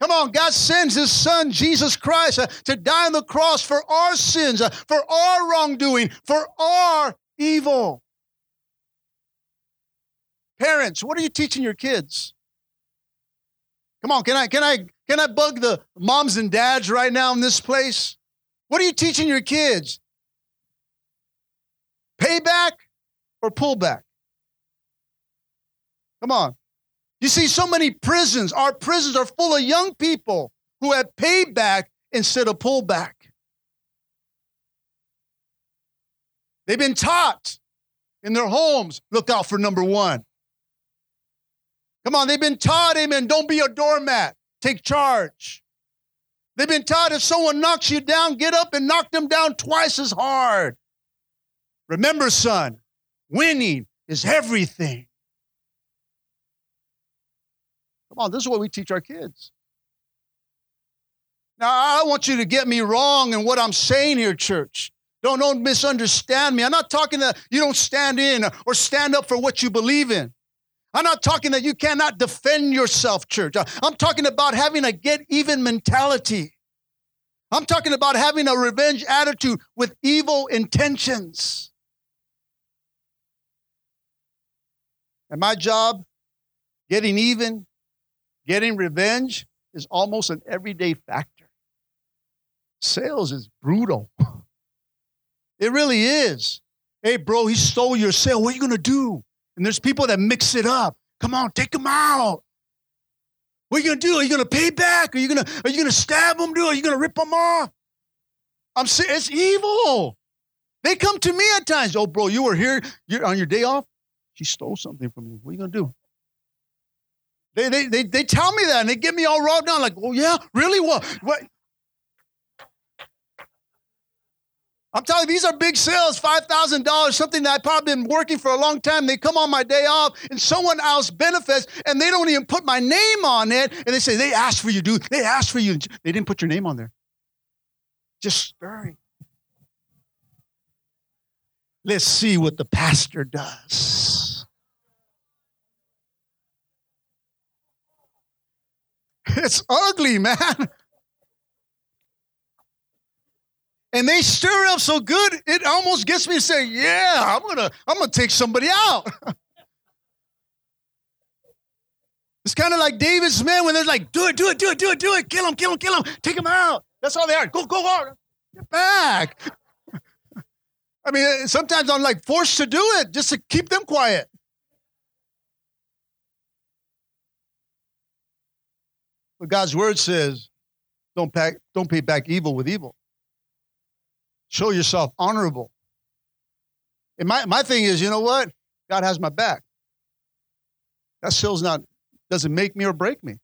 Come 0.00 0.10
on, 0.10 0.30
God 0.30 0.52
sends 0.52 0.94
His 0.94 1.10
Son, 1.10 1.50
Jesus 1.50 1.96
Christ, 1.96 2.38
uh, 2.38 2.46
to 2.64 2.76
die 2.76 3.06
on 3.06 3.12
the 3.12 3.22
cross 3.22 3.62
for 3.62 3.82
our 3.90 4.14
sins, 4.14 4.60
uh, 4.60 4.70
for 4.70 4.98
our 5.10 5.50
wrongdoing, 5.50 6.10
for 6.24 6.46
our 6.58 7.16
evil. 7.38 8.02
Parents, 10.58 11.02
what 11.02 11.16
are 11.18 11.22
you 11.22 11.28
teaching 11.28 11.62
your 11.62 11.74
kids? 11.74 12.34
Come 14.02 14.12
on, 14.12 14.22
can 14.22 14.36
I 14.36 14.46
can 14.46 14.62
I 14.62 14.78
can 15.08 15.20
I 15.20 15.26
bug 15.26 15.60
the 15.60 15.80
moms 15.98 16.36
and 16.36 16.50
dads 16.50 16.90
right 16.90 17.12
now 17.12 17.32
in 17.32 17.40
this 17.40 17.60
place? 17.60 18.16
What 18.68 18.80
are 18.80 18.84
you 18.84 18.92
teaching 18.92 19.28
your 19.28 19.40
kids? 19.40 20.00
Payback 22.20 22.72
or 23.40 23.50
pullback? 23.50 24.02
Come 26.20 26.32
on. 26.32 26.54
You 27.20 27.28
see, 27.28 27.46
so 27.46 27.66
many 27.66 27.90
prisons, 27.90 28.52
our 28.52 28.72
prisons 28.72 29.16
are 29.16 29.26
full 29.26 29.56
of 29.56 29.62
young 29.62 29.94
people 29.94 30.52
who 30.80 30.92
have 30.92 31.14
paid 31.16 31.54
back 31.54 31.90
instead 32.12 32.48
of 32.48 32.58
pullback. 32.58 33.12
They've 36.68 36.78
been 36.78 36.94
taught 36.94 37.58
in 38.22 38.34
their 38.34 38.46
homes 38.46 39.00
look 39.10 39.30
out 39.30 39.46
for 39.46 39.58
number 39.58 39.82
one. 39.82 40.22
Come 42.04 42.14
on, 42.14 42.28
they've 42.28 42.40
been 42.40 42.58
taught, 42.58 42.96
amen, 42.98 43.26
don't 43.26 43.48
be 43.48 43.60
a 43.60 43.68
doormat, 43.68 44.36
take 44.60 44.82
charge. 44.82 45.62
They've 46.56 46.68
been 46.68 46.84
taught 46.84 47.12
if 47.12 47.22
someone 47.22 47.60
knocks 47.60 47.90
you 47.90 48.02
down, 48.02 48.36
get 48.36 48.52
up 48.52 48.74
and 48.74 48.86
knock 48.86 49.10
them 49.10 49.28
down 49.28 49.54
twice 49.54 49.98
as 49.98 50.12
hard. 50.12 50.76
Remember, 51.88 52.28
son, 52.28 52.78
winning 53.30 53.86
is 54.06 54.26
everything. 54.26 55.06
Come 58.10 58.18
on, 58.18 58.30
this 58.30 58.42
is 58.42 58.48
what 58.48 58.60
we 58.60 58.68
teach 58.68 58.90
our 58.90 59.00
kids. 59.00 59.52
Now, 61.58 61.70
I 61.70 62.02
want 62.04 62.28
you 62.28 62.36
to 62.36 62.44
get 62.44 62.68
me 62.68 62.80
wrong 62.80 63.32
in 63.32 63.44
what 63.44 63.58
I'm 63.58 63.72
saying 63.72 64.18
here, 64.18 64.34
church. 64.34 64.92
Don't, 65.22 65.38
don't 65.38 65.62
misunderstand 65.62 66.56
me. 66.56 66.62
I'm 66.62 66.70
not 66.70 66.90
talking 66.90 67.20
that 67.20 67.38
you 67.50 67.60
don't 67.60 67.76
stand 67.76 68.20
in 68.20 68.44
or 68.66 68.74
stand 68.74 69.14
up 69.14 69.26
for 69.26 69.40
what 69.40 69.62
you 69.62 69.70
believe 69.70 70.10
in. 70.10 70.32
I'm 70.94 71.04
not 71.04 71.22
talking 71.22 71.50
that 71.52 71.62
you 71.62 71.74
cannot 71.74 72.18
defend 72.18 72.72
yourself, 72.72 73.28
church. 73.28 73.54
I'm 73.82 73.94
talking 73.94 74.26
about 74.26 74.54
having 74.54 74.84
a 74.84 74.92
get 74.92 75.20
even 75.28 75.62
mentality. 75.62 76.54
I'm 77.50 77.66
talking 77.66 77.92
about 77.92 78.16
having 78.16 78.48
a 78.48 78.54
revenge 78.54 79.04
attitude 79.08 79.60
with 79.76 79.94
evil 80.02 80.46
intentions. 80.46 81.72
And 85.30 85.40
my 85.40 85.54
job, 85.54 86.04
getting 86.88 87.18
even, 87.18 87.66
Getting 88.48 88.76
revenge 88.76 89.46
is 89.74 89.86
almost 89.90 90.30
an 90.30 90.40
everyday 90.48 90.94
factor. 90.94 91.50
Sales 92.80 93.30
is 93.30 93.50
brutal. 93.62 94.10
It 95.58 95.72
really 95.72 96.02
is. 96.04 96.60
Hey, 97.02 97.16
bro, 97.16 97.46
he 97.46 97.54
stole 97.54 97.96
your 97.96 98.12
sale. 98.12 98.42
What 98.42 98.52
are 98.52 98.54
you 98.54 98.60
going 98.60 98.72
to 98.72 98.78
do? 98.78 99.22
And 99.56 99.64
there's 99.64 99.78
people 99.78 100.06
that 100.06 100.20
mix 100.20 100.54
it 100.54 100.66
up. 100.66 100.96
Come 101.20 101.34
on, 101.34 101.50
take 101.52 101.74
him 101.74 101.86
out. 101.86 102.42
What 103.68 103.78
are 103.78 103.80
you 103.80 103.88
going 103.88 104.00
to 104.00 104.06
do? 104.06 104.14
Are 104.14 104.22
you 104.22 104.28
going 104.28 104.42
to 104.42 104.48
pay 104.48 104.70
back? 104.70 105.14
Are 105.14 105.18
you 105.18 105.28
going 105.28 105.44
to 105.44 105.62
are 105.64 105.70
you 105.70 105.76
going 105.76 105.88
to 105.88 105.94
stab 105.94 106.38
him, 106.38 106.54
dude? 106.54 106.64
Are 106.64 106.74
you 106.74 106.82
going 106.82 106.94
to 106.94 107.00
rip 107.00 107.18
him 107.18 107.32
off? 107.32 107.70
I'm 108.76 108.86
it's 108.86 109.30
evil. 109.30 110.16
They 110.84 110.94
come 110.94 111.18
to 111.18 111.32
me 111.32 111.44
at 111.56 111.66
times. 111.66 111.96
Oh, 111.96 112.06
bro, 112.06 112.28
you 112.28 112.44
were 112.44 112.54
here 112.54 112.80
you're 113.08 113.24
on 113.24 113.36
your 113.36 113.46
day 113.46 113.64
off. 113.64 113.84
She 114.34 114.44
stole 114.44 114.76
something 114.76 115.10
from 115.10 115.26
you. 115.26 115.40
What 115.42 115.50
are 115.50 115.52
you 115.52 115.58
going 115.58 115.72
to 115.72 115.78
do? 115.78 115.94
They, 117.54 117.68
they, 117.68 117.86
they, 117.86 118.02
they 118.04 118.24
tell 118.24 118.52
me 118.52 118.64
that 118.66 118.80
and 118.80 118.88
they 118.88 118.94
get 118.94 119.16
me 119.16 119.24
all 119.24 119.42
raw 119.42 119.60
down 119.60 119.80
like, 119.80 119.94
oh, 120.00 120.12
yeah, 120.12 120.36
really? 120.54 120.78
What? 120.78 121.04
what? 121.22 121.42
I'm 124.94 125.04
telling 125.04 125.28
you, 125.28 125.34
these 125.34 125.44
are 125.44 125.54
big 125.54 125.76
sales, 125.76 126.18
$5,000, 126.18 127.12
something 127.12 127.42
that 127.42 127.50
I've 127.50 127.62
probably 127.62 127.94
been 127.94 128.04
working 128.04 128.38
for 128.38 128.50
a 128.50 128.56
long 128.56 128.80
time. 128.80 129.06
They 129.06 129.18
come 129.18 129.36
on 129.36 129.50
my 129.50 129.62
day 129.62 129.84
off 129.84 130.18
and 130.30 130.40
someone 130.40 130.80
else 130.80 131.10
benefits 131.10 131.66
and 131.86 132.00
they 132.00 132.10
don't 132.10 132.28
even 132.30 132.46
put 132.46 132.64
my 132.64 132.80
name 132.80 133.24
on 133.24 133.52
it. 133.52 133.72
And 133.72 133.94
they 133.94 133.98
say, 133.98 134.16
they 134.16 134.32
asked 134.32 134.62
for 134.62 134.70
you, 134.70 134.80
dude. 134.80 135.02
They 135.10 135.22
asked 135.22 135.50
for 135.50 135.58
you. 135.58 135.74
They 136.02 136.12
didn't 136.12 136.26
put 136.26 136.40
your 136.40 136.48
name 136.48 136.66
on 136.66 136.76
there. 136.76 136.90
Just 138.22 138.38
stirring. 138.38 138.96
Let's 141.84 142.04
see 142.04 142.38
what 142.38 142.56
the 142.56 142.64
pastor 142.64 143.24
does. 143.24 144.46
It's 149.36 149.62
ugly, 149.68 150.18
man. 150.18 150.68
And 153.92 154.06
they 154.06 154.20
stir 154.20 154.66
up 154.66 154.80
so 154.80 155.00
good, 155.00 155.32
it 155.46 155.64
almost 155.64 156.06
gets 156.06 156.28
me 156.28 156.34
to 156.34 156.40
say, 156.40 156.66
"Yeah, 156.66 157.14
I'm 157.18 157.40
gonna, 157.42 157.70
I'm 157.86 157.98
gonna 157.98 158.10
take 158.10 158.30
somebody 158.30 158.68
out." 158.70 159.08
it's 162.44 162.54
kind 162.54 162.74
of 162.74 162.80
like 162.80 162.98
David's 162.98 163.42
men 163.42 163.64
when 163.64 163.74
they're 163.74 163.84
like, 163.84 164.12
"Do 164.12 164.26
it, 164.26 164.36
do 164.36 164.48
it, 164.48 164.58
do 164.58 164.70
it, 164.70 164.78
do 164.78 164.90
it, 164.90 164.98
do 164.98 165.14
it, 165.14 165.30
kill 165.30 165.46
him, 165.46 165.54
kill 165.54 165.72
him, 165.72 165.78
kill 165.78 165.94
him, 165.94 166.04
take 166.22 166.36
him 166.36 166.46
out." 166.46 166.84
That's 167.00 167.16
all 167.16 167.26
they 167.26 167.34
are. 167.34 167.46
Go, 167.46 167.64
go 167.64 167.86
on, 167.86 168.14
get 168.54 168.68
back. 168.68 169.40
I 171.04 171.10
mean, 171.10 171.24
uh, 171.24 171.46
sometimes 171.46 171.88
I'm 171.90 172.02
like 172.02 172.24
forced 172.26 172.58
to 172.58 172.66
do 172.66 172.80
it 172.96 173.10
just 173.12 173.30
to 173.30 173.40
keep 173.48 173.70
them 173.70 173.84
quiet. 173.84 174.28
But 179.40 179.48
God's 179.48 179.74
word 179.74 179.98
says, 179.98 180.48
don't, 181.16 181.32
pack, 181.32 181.58
don't 181.74 181.88
pay 181.88 182.00
back 182.00 182.28
evil 182.28 182.54
with 182.54 182.68
evil. 182.68 182.94
Show 184.48 184.70
yourself 184.70 185.12
honorable. 185.18 185.70
And 187.18 187.28
my, 187.28 187.44
my 187.46 187.62
thing 187.62 187.84
is, 187.84 188.00
you 188.00 188.10
know 188.10 188.20
what? 188.20 188.50
God 188.90 189.04
has 189.04 189.20
my 189.20 189.28
back. 189.28 189.62
That 191.22 191.32
still's 191.32 191.62
not, 191.62 191.82
doesn't 192.30 192.54
make 192.54 192.76
me 192.76 192.84
or 192.84 192.92
break 192.92 193.22
me. 193.22 193.34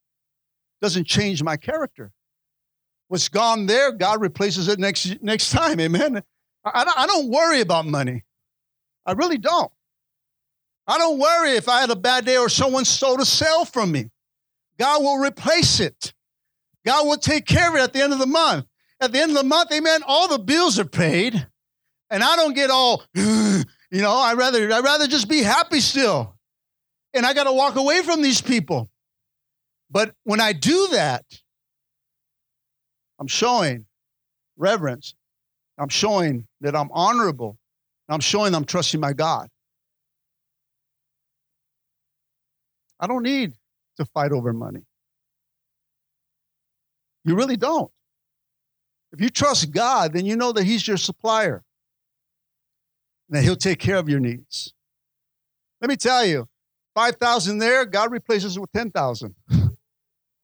Doesn't 0.80 1.06
change 1.06 1.42
my 1.42 1.56
character. 1.56 2.12
What's 3.08 3.28
gone 3.28 3.66
there, 3.66 3.92
God 3.92 4.20
replaces 4.20 4.68
it 4.68 4.78
next, 4.78 5.22
next 5.22 5.50
time. 5.50 5.80
Amen. 5.80 6.22
I, 6.64 6.92
I 6.96 7.06
don't 7.06 7.30
worry 7.30 7.60
about 7.60 7.86
money. 7.86 8.24
I 9.04 9.12
really 9.12 9.38
don't. 9.38 9.70
I 10.86 10.98
don't 10.98 11.18
worry 11.18 11.52
if 11.52 11.68
I 11.68 11.80
had 11.80 11.90
a 11.90 11.96
bad 11.96 12.24
day 12.24 12.36
or 12.36 12.48
someone 12.48 12.84
stole 12.84 13.20
a 13.20 13.26
sale 13.26 13.64
from 13.64 13.92
me. 13.92 14.10
God 14.78 15.02
will 15.02 15.18
replace 15.18 15.80
it. 15.80 16.12
God 16.84 17.06
will 17.06 17.16
take 17.16 17.46
care 17.46 17.70
of 17.70 17.76
it 17.76 17.80
at 17.80 17.92
the 17.92 18.02
end 18.02 18.12
of 18.12 18.18
the 18.18 18.26
month. 18.26 18.66
At 19.04 19.12
the 19.12 19.20
end 19.20 19.32
of 19.32 19.36
the 19.36 19.44
month, 19.44 19.70
amen, 19.70 20.00
all 20.06 20.28
the 20.28 20.38
bills 20.38 20.78
are 20.78 20.86
paid. 20.86 21.46
And 22.08 22.24
I 22.24 22.36
don't 22.36 22.54
get 22.54 22.70
all, 22.70 23.02
you 23.14 23.64
know, 23.92 24.16
I 24.16 24.32
rather 24.32 24.72
I 24.72 24.80
rather 24.80 25.06
just 25.06 25.28
be 25.28 25.42
happy 25.42 25.80
still. 25.80 26.34
And 27.12 27.26
I 27.26 27.34
got 27.34 27.44
to 27.44 27.52
walk 27.52 27.76
away 27.76 28.02
from 28.02 28.22
these 28.22 28.40
people. 28.40 28.88
But 29.90 30.14
when 30.24 30.40
I 30.40 30.54
do 30.54 30.88
that, 30.92 31.22
I'm 33.20 33.26
showing 33.26 33.84
reverence. 34.56 35.14
I'm 35.76 35.90
showing 35.90 36.46
that 36.62 36.74
I'm 36.74 36.88
honorable. 36.90 37.58
I'm 38.08 38.20
showing 38.20 38.54
I'm 38.54 38.64
trusting 38.64 39.00
my 39.00 39.12
God. 39.12 39.50
I 42.98 43.06
don't 43.06 43.22
need 43.22 43.52
to 43.98 44.06
fight 44.06 44.32
over 44.32 44.54
money. 44.54 44.86
You 47.26 47.34
really 47.34 47.58
don't. 47.58 47.90
If 49.14 49.20
you 49.20 49.30
trust 49.30 49.70
God, 49.70 50.12
then 50.12 50.26
you 50.26 50.34
know 50.34 50.50
that 50.52 50.64
He's 50.64 50.86
your 50.86 50.96
supplier, 50.96 51.62
and 53.28 53.36
that 53.36 53.42
He'll 53.42 53.56
take 53.56 53.78
care 53.78 53.96
of 53.96 54.08
your 54.08 54.18
needs. 54.18 54.74
Let 55.80 55.88
me 55.88 55.96
tell 55.96 56.24
you, 56.26 56.48
5,000 56.94 57.58
there, 57.58 57.84
God 57.84 58.10
replaces 58.10 58.56
it 58.56 58.60
with 58.60 58.72
10,000. 58.72 59.34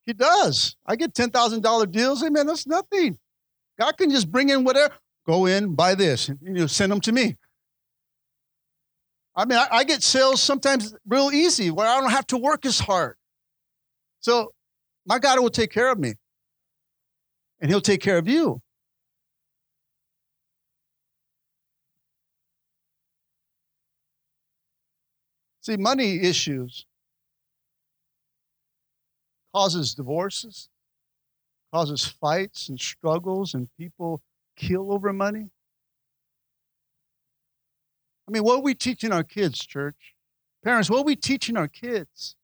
he 0.06 0.12
does. 0.12 0.76
I 0.87 0.96
get 0.96 1.14
$10,000 1.14 1.90
deals. 1.90 2.22
Amen. 2.22 2.46
That's 2.46 2.66
nothing. 2.66 3.18
God 3.78 3.96
can 3.96 4.11
just 4.11 4.30
bring 4.30 4.50
in 4.50 4.64
whatever. 4.64 4.94
Go 5.26 5.46
in, 5.46 5.74
buy 5.74 5.94
this, 5.94 6.28
and 6.28 6.38
you 6.42 6.52
know, 6.52 6.66
send 6.66 6.92
them 6.92 7.00
to 7.00 7.12
me. 7.12 7.37
I 9.35 9.44
mean, 9.44 9.59
I, 9.59 9.68
I 9.70 9.85
get 9.85 10.02
sales 10.02 10.42
sometimes 10.42 10.94
real 11.06 11.30
easy 11.33 11.70
where 11.70 11.88
I 11.88 12.00
don't 12.00 12.11
have 12.11 12.26
to 12.28 12.37
work 12.37 12.66
as 12.66 12.78
hard. 12.78 13.16
So 14.20 14.52
my 15.06 15.18
God 15.18 15.40
will 15.40 15.50
take 15.50 15.70
care 15.70 15.90
of 15.90 15.98
me. 15.98 16.14
And 17.60 17.70
he'll 17.70 17.80
take 17.80 18.00
care 18.00 18.18
of 18.18 18.26
you. 18.26 18.62
See, 25.62 25.76
money 25.76 26.22
issues 26.22 26.86
causes 29.54 29.94
divorces, 29.94 30.68
causes 31.72 32.06
fights 32.06 32.68
and 32.68 32.80
struggles, 32.80 33.52
and 33.52 33.68
people 33.78 34.22
kill 34.56 34.92
over 34.92 35.12
money. 35.12 35.50
I 38.26 38.32
mean, 38.32 38.42
what 38.44 38.56
are 38.58 38.62
we 38.62 38.74
teaching 38.74 39.12
our 39.12 39.24
kids, 39.24 39.58
church? 39.58 40.14
Parents, 40.64 40.88
what 40.88 41.00
are 41.00 41.04
we 41.04 41.16
teaching 41.16 41.56
our 41.56 41.68
kids? 41.68 42.36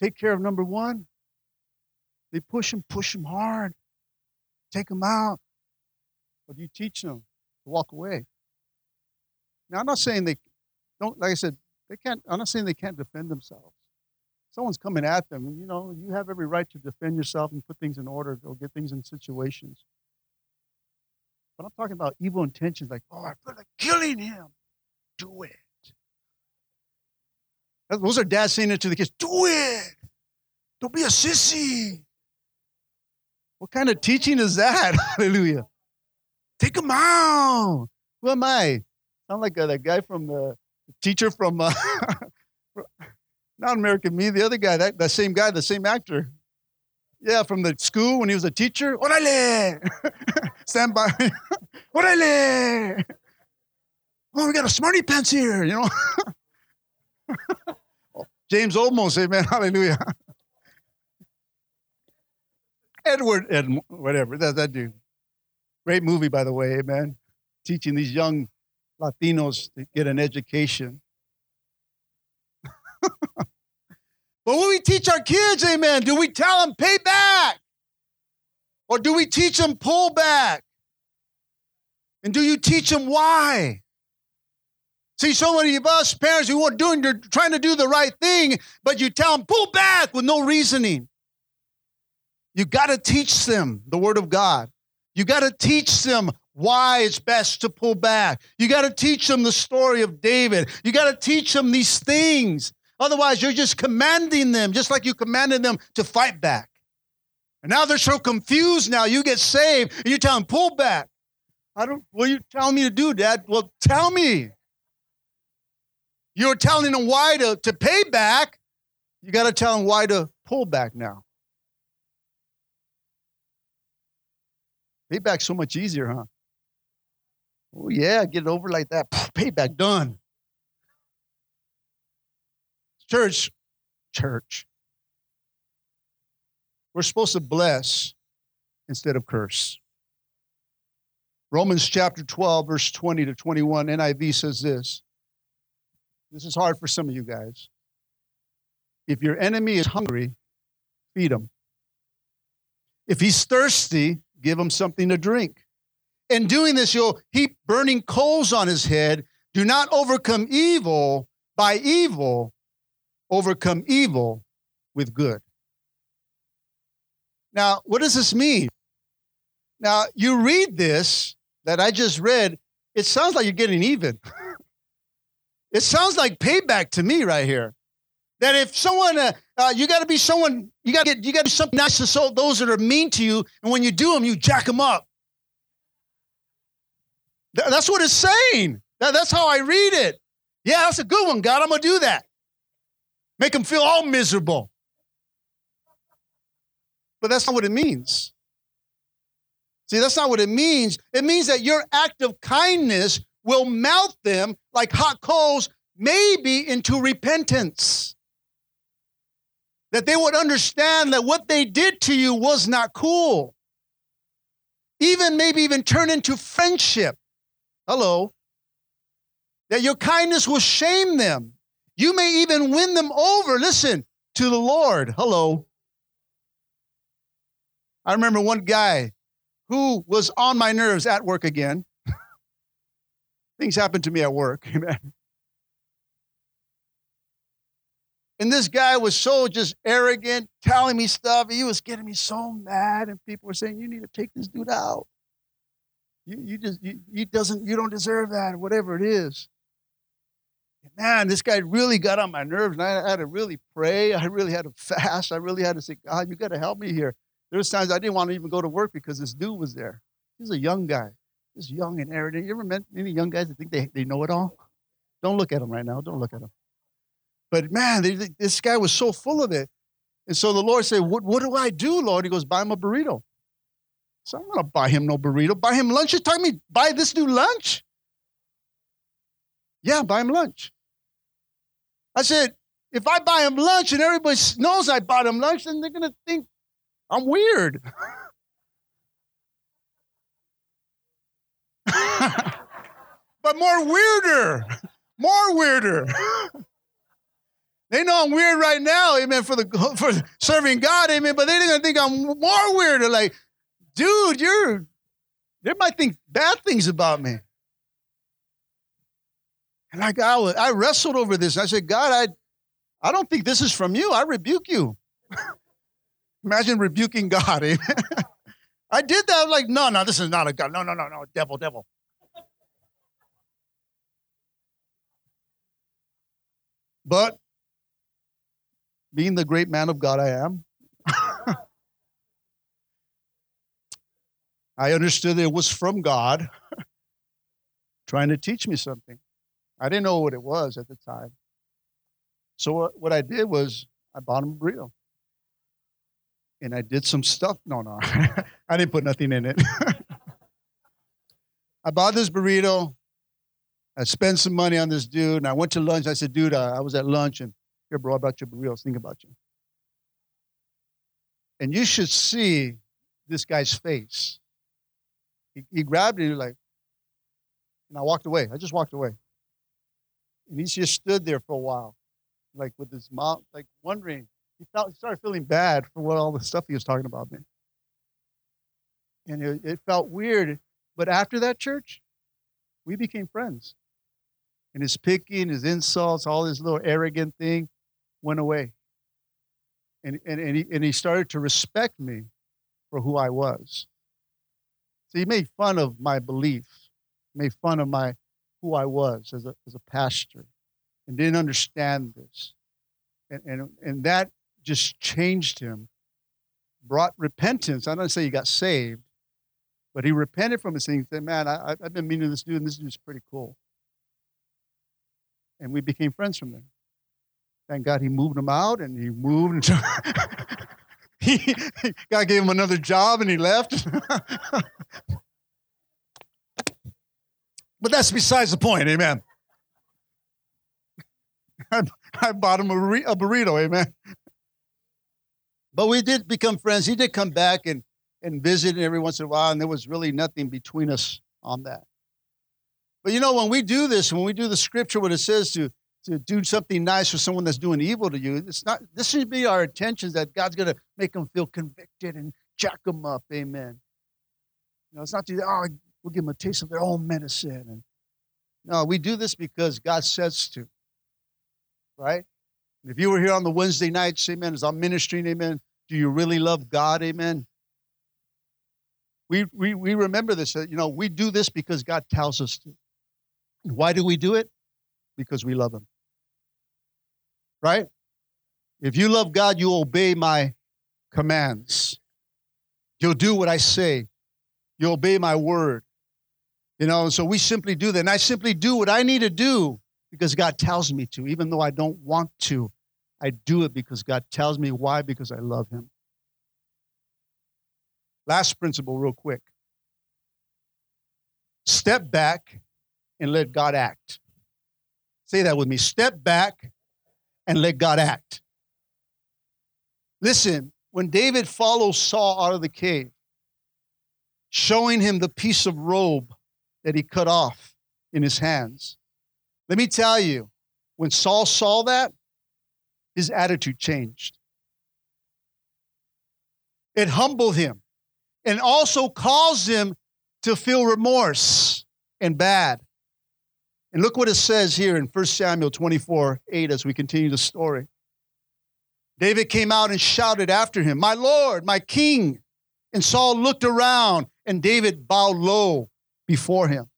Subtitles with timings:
[0.00, 1.06] Take care of number one.
[2.32, 3.74] They push them, push them hard.
[4.72, 5.38] Take them out.
[6.48, 7.22] But you teach them
[7.64, 8.24] to walk away.
[9.70, 10.36] Now, I'm not saying they
[11.00, 11.56] don't, like I said,
[11.88, 13.74] they can't, I'm not saying they can't defend themselves.
[14.50, 17.66] Someone's coming at them, and you know, you have every right to defend yourself and
[17.66, 19.84] put things in order or get things in situations.
[21.56, 24.48] But I'm talking about evil intentions like, oh, I feel like killing him.
[25.18, 25.56] Do it.
[27.88, 29.96] Those are dads saying it to the kids do it.
[30.80, 32.02] Don't be a sissy.
[33.62, 34.96] What kind of teaching is that?
[35.16, 35.68] Hallelujah.
[36.58, 37.88] Take them out.
[38.20, 38.82] Who am I?
[39.30, 40.56] Sound like uh, that guy from the
[41.00, 41.72] teacher from, uh,
[43.60, 46.32] not American Me, the other guy, that, that same guy, the same actor.
[47.20, 48.98] Yeah, from the school when he was a teacher.
[48.98, 49.78] Orale!
[50.66, 51.06] Stand by.
[51.94, 53.04] Orale!
[54.34, 55.88] Oh, we got a smarty pants here, you know.
[58.50, 59.98] James Olmos, amen, hallelujah.
[63.12, 64.94] Edward, Ed, whatever, that, that dude.
[65.84, 67.16] Great movie, by the way, amen.
[67.64, 68.48] Teaching these young
[69.00, 71.00] Latinos to get an education.
[73.02, 73.46] but
[74.46, 77.58] when we teach our kids, amen, do we tell them pay back?
[78.88, 80.62] Or do we teach them pull back?
[82.22, 83.82] And do you teach them why?
[85.18, 88.12] See, so many of us parents who are doing, you're trying to do the right
[88.20, 91.08] thing, but you tell them, pull back with no reasoning.
[92.54, 94.70] You got to teach them the Word of God.
[95.14, 98.42] You got to teach them why it's best to pull back.
[98.58, 100.68] You got to teach them the story of David.
[100.84, 102.72] You got to teach them these things.
[103.00, 106.68] Otherwise, you're just commanding them, just like you commanded them to fight back.
[107.62, 109.04] And now they're so confused now.
[109.04, 111.08] You get saved and you tell them, pull back.
[111.74, 113.44] I don't, what are you telling me to do, Dad?
[113.48, 114.50] Well, tell me.
[116.34, 118.58] You're telling them why to, to pay back.
[119.22, 121.24] You got to tell them why to pull back now.
[125.12, 126.24] Payback's so much easier, huh?
[127.76, 129.10] Oh, yeah, get it over like that.
[129.10, 130.18] Payback done.
[133.10, 133.50] Church,
[134.12, 134.66] church.
[136.94, 138.14] We're supposed to bless
[138.88, 139.78] instead of curse.
[141.50, 145.02] Romans chapter 12, verse 20 to 21, NIV says this.
[146.30, 147.68] This is hard for some of you guys.
[149.06, 150.32] If your enemy is hungry,
[151.14, 151.50] feed him.
[153.06, 155.64] If he's thirsty, give him something to drink.
[156.28, 159.24] In doing this, you'll heap burning coals on his head.
[159.54, 162.52] Do not overcome evil by evil,
[163.30, 164.42] overcome evil
[164.94, 165.40] with good.
[167.52, 168.68] Now, what does this mean?
[169.78, 172.58] Now, you read this that I just read,
[172.94, 174.18] it sounds like you're getting even.
[175.72, 177.74] it sounds like payback to me right here.
[178.42, 181.44] That if someone, uh, uh, you got to be someone, you got to you got
[181.44, 183.92] to do something nice to so, those that are mean to you, and when you
[183.92, 185.06] do them, you jack them up.
[187.56, 188.82] Th- that's what it's saying.
[188.98, 190.18] That, that's how I read it.
[190.64, 191.62] Yeah, that's a good one, God.
[191.62, 192.24] I'm gonna do that.
[193.38, 194.72] Make them feel all miserable.
[197.20, 198.32] But that's not what it means.
[199.88, 200.98] See, that's not what it means.
[201.12, 207.00] It means that your act of kindness will melt them like hot coals, maybe into
[207.00, 208.16] repentance.
[209.92, 213.54] That they would understand that what they did to you was not cool.
[215.00, 217.16] Even maybe even turn into friendship.
[217.86, 218.32] Hello.
[219.70, 221.52] That your kindness will shame them.
[221.96, 224.04] You may even win them over, listen,
[224.36, 225.14] to the Lord.
[225.16, 225.66] Hello.
[228.04, 229.12] I remember one guy
[229.68, 231.84] who was on my nerves at work again.
[233.58, 234.66] Things happen to me at work.
[234.74, 235.12] Amen.
[238.42, 241.48] And this guy was so just arrogant, telling me stuff.
[241.48, 244.48] He was getting me so mad, and people were saying, "You need to take this
[244.48, 245.06] dude out.
[246.26, 249.48] You, you just, you, doesn't, you don't deserve that, whatever it is."
[250.98, 254.12] man, this guy really got on my nerves, and I had to really pray.
[254.12, 255.30] I really had to fast.
[255.30, 257.14] I really had to say, God, you got to help me here.
[257.52, 259.72] There was times I didn't want to even go to work because this dude was
[259.72, 260.02] there.
[260.40, 261.10] He's a young guy.
[261.54, 262.44] He's young and arrogant.
[262.44, 264.56] You ever met any young guys that think they, they know it all?
[265.22, 266.00] Don't look at him right now.
[266.00, 266.50] Don't look at him.
[267.52, 269.68] But man, they, this guy was so full of it.
[270.26, 272.24] And so the Lord said, what, what do I do, Lord?
[272.24, 273.20] He goes, buy him a burrito.
[274.24, 275.60] So I'm going to buy him no burrito.
[275.60, 276.14] Buy him lunch.
[276.14, 277.84] You're telling me buy this new lunch?
[279.82, 280.72] Yeah, buy him lunch.
[282.16, 282.54] I said,
[282.90, 286.10] if I buy him lunch and everybody knows I bought him lunch, then they're going
[286.10, 286.46] to think
[287.10, 287.82] I'm weird.
[291.84, 294.64] but more weirder.
[295.18, 296.06] More weirder.
[297.92, 301.36] they know I'm weird right now, amen, for the for serving God, amen.
[301.36, 303.08] But they're gonna think I'm more weirder.
[303.08, 303.34] Like,
[303.94, 304.86] dude, you're
[305.62, 307.36] they might think bad things about me.
[309.92, 311.56] And like I, was, I wrestled over this.
[311.56, 312.28] I said, God,
[313.02, 314.10] I, I don't think this is from you.
[314.10, 314.96] I rebuke you.
[316.44, 317.62] Imagine rebuking God.
[317.62, 317.78] Amen.
[318.90, 319.36] I did that.
[319.36, 320.72] I was like, no, no, this is not a God.
[320.72, 321.86] No, no, no, no, devil, devil.
[327.04, 327.38] But
[329.14, 330.64] being the great man of God I am,
[334.76, 336.48] I understood it was from God
[338.06, 339.18] trying to teach me something.
[339.78, 341.32] I didn't know what it was at the time.
[342.56, 344.90] So what, I did was I bought him a burrito
[346.60, 347.58] and I did some stuff.
[347.66, 349.60] No, no, I didn't put nothing in it.
[351.84, 352.94] I bought this burrito.
[353.96, 356.06] I spent some money on this dude, and I went to lunch.
[356.06, 357.52] I said, "Dude, I, I was at lunch, and
[357.92, 358.82] here, bro, I brought you burritos.
[358.82, 359.30] Think about you."
[361.60, 362.74] And you should see
[363.28, 364.40] this guy's face.
[365.54, 366.56] He, he grabbed it, like,
[367.88, 368.48] and I walked away.
[368.52, 369.10] I just walked away,
[370.50, 371.94] and he just stood there for a while,
[372.54, 374.26] like with his mouth, like wondering
[374.62, 377.32] he felt he started feeling bad for what all the stuff he was talking about
[377.32, 377.38] me.
[379.26, 380.58] And it, it felt weird.
[380.96, 382.00] But after that church,
[382.84, 383.74] we became friends.
[384.74, 387.68] And his picking, his insults, all his little arrogant thing
[388.22, 388.72] went away.
[390.04, 392.24] And, and, and, he, and he started to respect me
[392.90, 393.86] for who I was.
[395.10, 396.66] So he made fun of my belief,
[397.34, 398.14] made fun of my
[398.62, 400.46] who I was as a, as a pastor,
[401.06, 402.54] and didn't understand this.
[403.30, 404.30] And, and, and that
[404.62, 405.88] just changed him,
[406.84, 407.86] brought repentance.
[407.86, 409.02] I don't say he got saved,
[409.94, 411.06] but he repented from his things.
[411.10, 413.56] Said, "Man, I, have been meaning this dude, and this dude's pretty cool."
[415.60, 416.64] And we became friends from there.
[417.72, 419.70] Thank God he moved him out and he moved.
[419.70, 419.82] And
[421.20, 421.54] he,
[422.10, 423.90] God gave him another job and he left.
[427.80, 429.22] but that's besides the point, amen.
[431.72, 431.84] I,
[432.20, 433.94] I bought him a, a burrito, amen.
[435.72, 436.84] But we did become friends.
[436.84, 437.84] He did come back and,
[438.22, 441.62] and visit every once in a while, and there was really nothing between us on
[441.62, 441.84] that.
[443.02, 445.52] But you know, when we do this, when we do the scripture, what it says
[445.52, 445.72] to,
[446.04, 449.30] to do something nice for someone that's doing evil to you, it's not, this should
[449.30, 453.22] be our intentions that God's going to make them feel convicted and jack them up.
[453.32, 453.78] Amen.
[454.90, 455.66] You know, it's not to, oh,
[456.02, 457.64] we'll give them a taste of their own medicine.
[457.68, 457.82] And,
[458.64, 460.68] no, we do this because God says to,
[461.96, 462.24] right?
[462.84, 466.08] If you were here on the Wednesday nights, amen, as I'm ministering, amen, do you
[466.08, 467.46] really love God, amen?
[469.28, 472.74] We, we, we remember this, you know, we do this because God tells us to.
[473.62, 474.50] Why do we do it?
[475.16, 475.86] Because we love Him.
[477.62, 477.86] Right?
[478.80, 480.54] If you love God, you obey my
[481.12, 482.00] commands.
[482.98, 484.08] You'll do what I say.
[484.78, 485.84] You obey my word.
[486.78, 488.00] You know, so we simply do that.
[488.00, 491.48] And I simply do what I need to do because God tells me to, even
[491.48, 492.72] though I don't want to.
[493.20, 495.90] I do it because God tells me why, because I love Him.
[498.26, 499.42] Last principle, real quick.
[501.66, 502.60] Step back
[503.20, 504.18] and let God act.
[505.26, 505.76] Say that with me.
[505.76, 506.71] Step back
[507.46, 508.40] and let God act.
[510.20, 513.10] Listen, when David follows Saul out of the cave,
[514.50, 516.32] showing him the piece of robe
[516.84, 517.74] that he cut off
[518.12, 518.96] in his hands,
[519.68, 520.50] let me tell you,
[520.96, 522.12] when Saul saw that,
[523.14, 524.38] his attitude changed.
[526.94, 527.82] It humbled him
[528.44, 529.94] and also caused him
[530.42, 531.84] to feel remorse
[532.20, 532.80] and bad.
[533.92, 537.38] And look what it says here in 1 Samuel 24 8 as we continue the
[537.38, 537.86] story.
[539.18, 542.40] David came out and shouted after him, My Lord, my King.
[542.94, 545.88] And Saul looked around, and David bowed low
[546.26, 546.90] before him.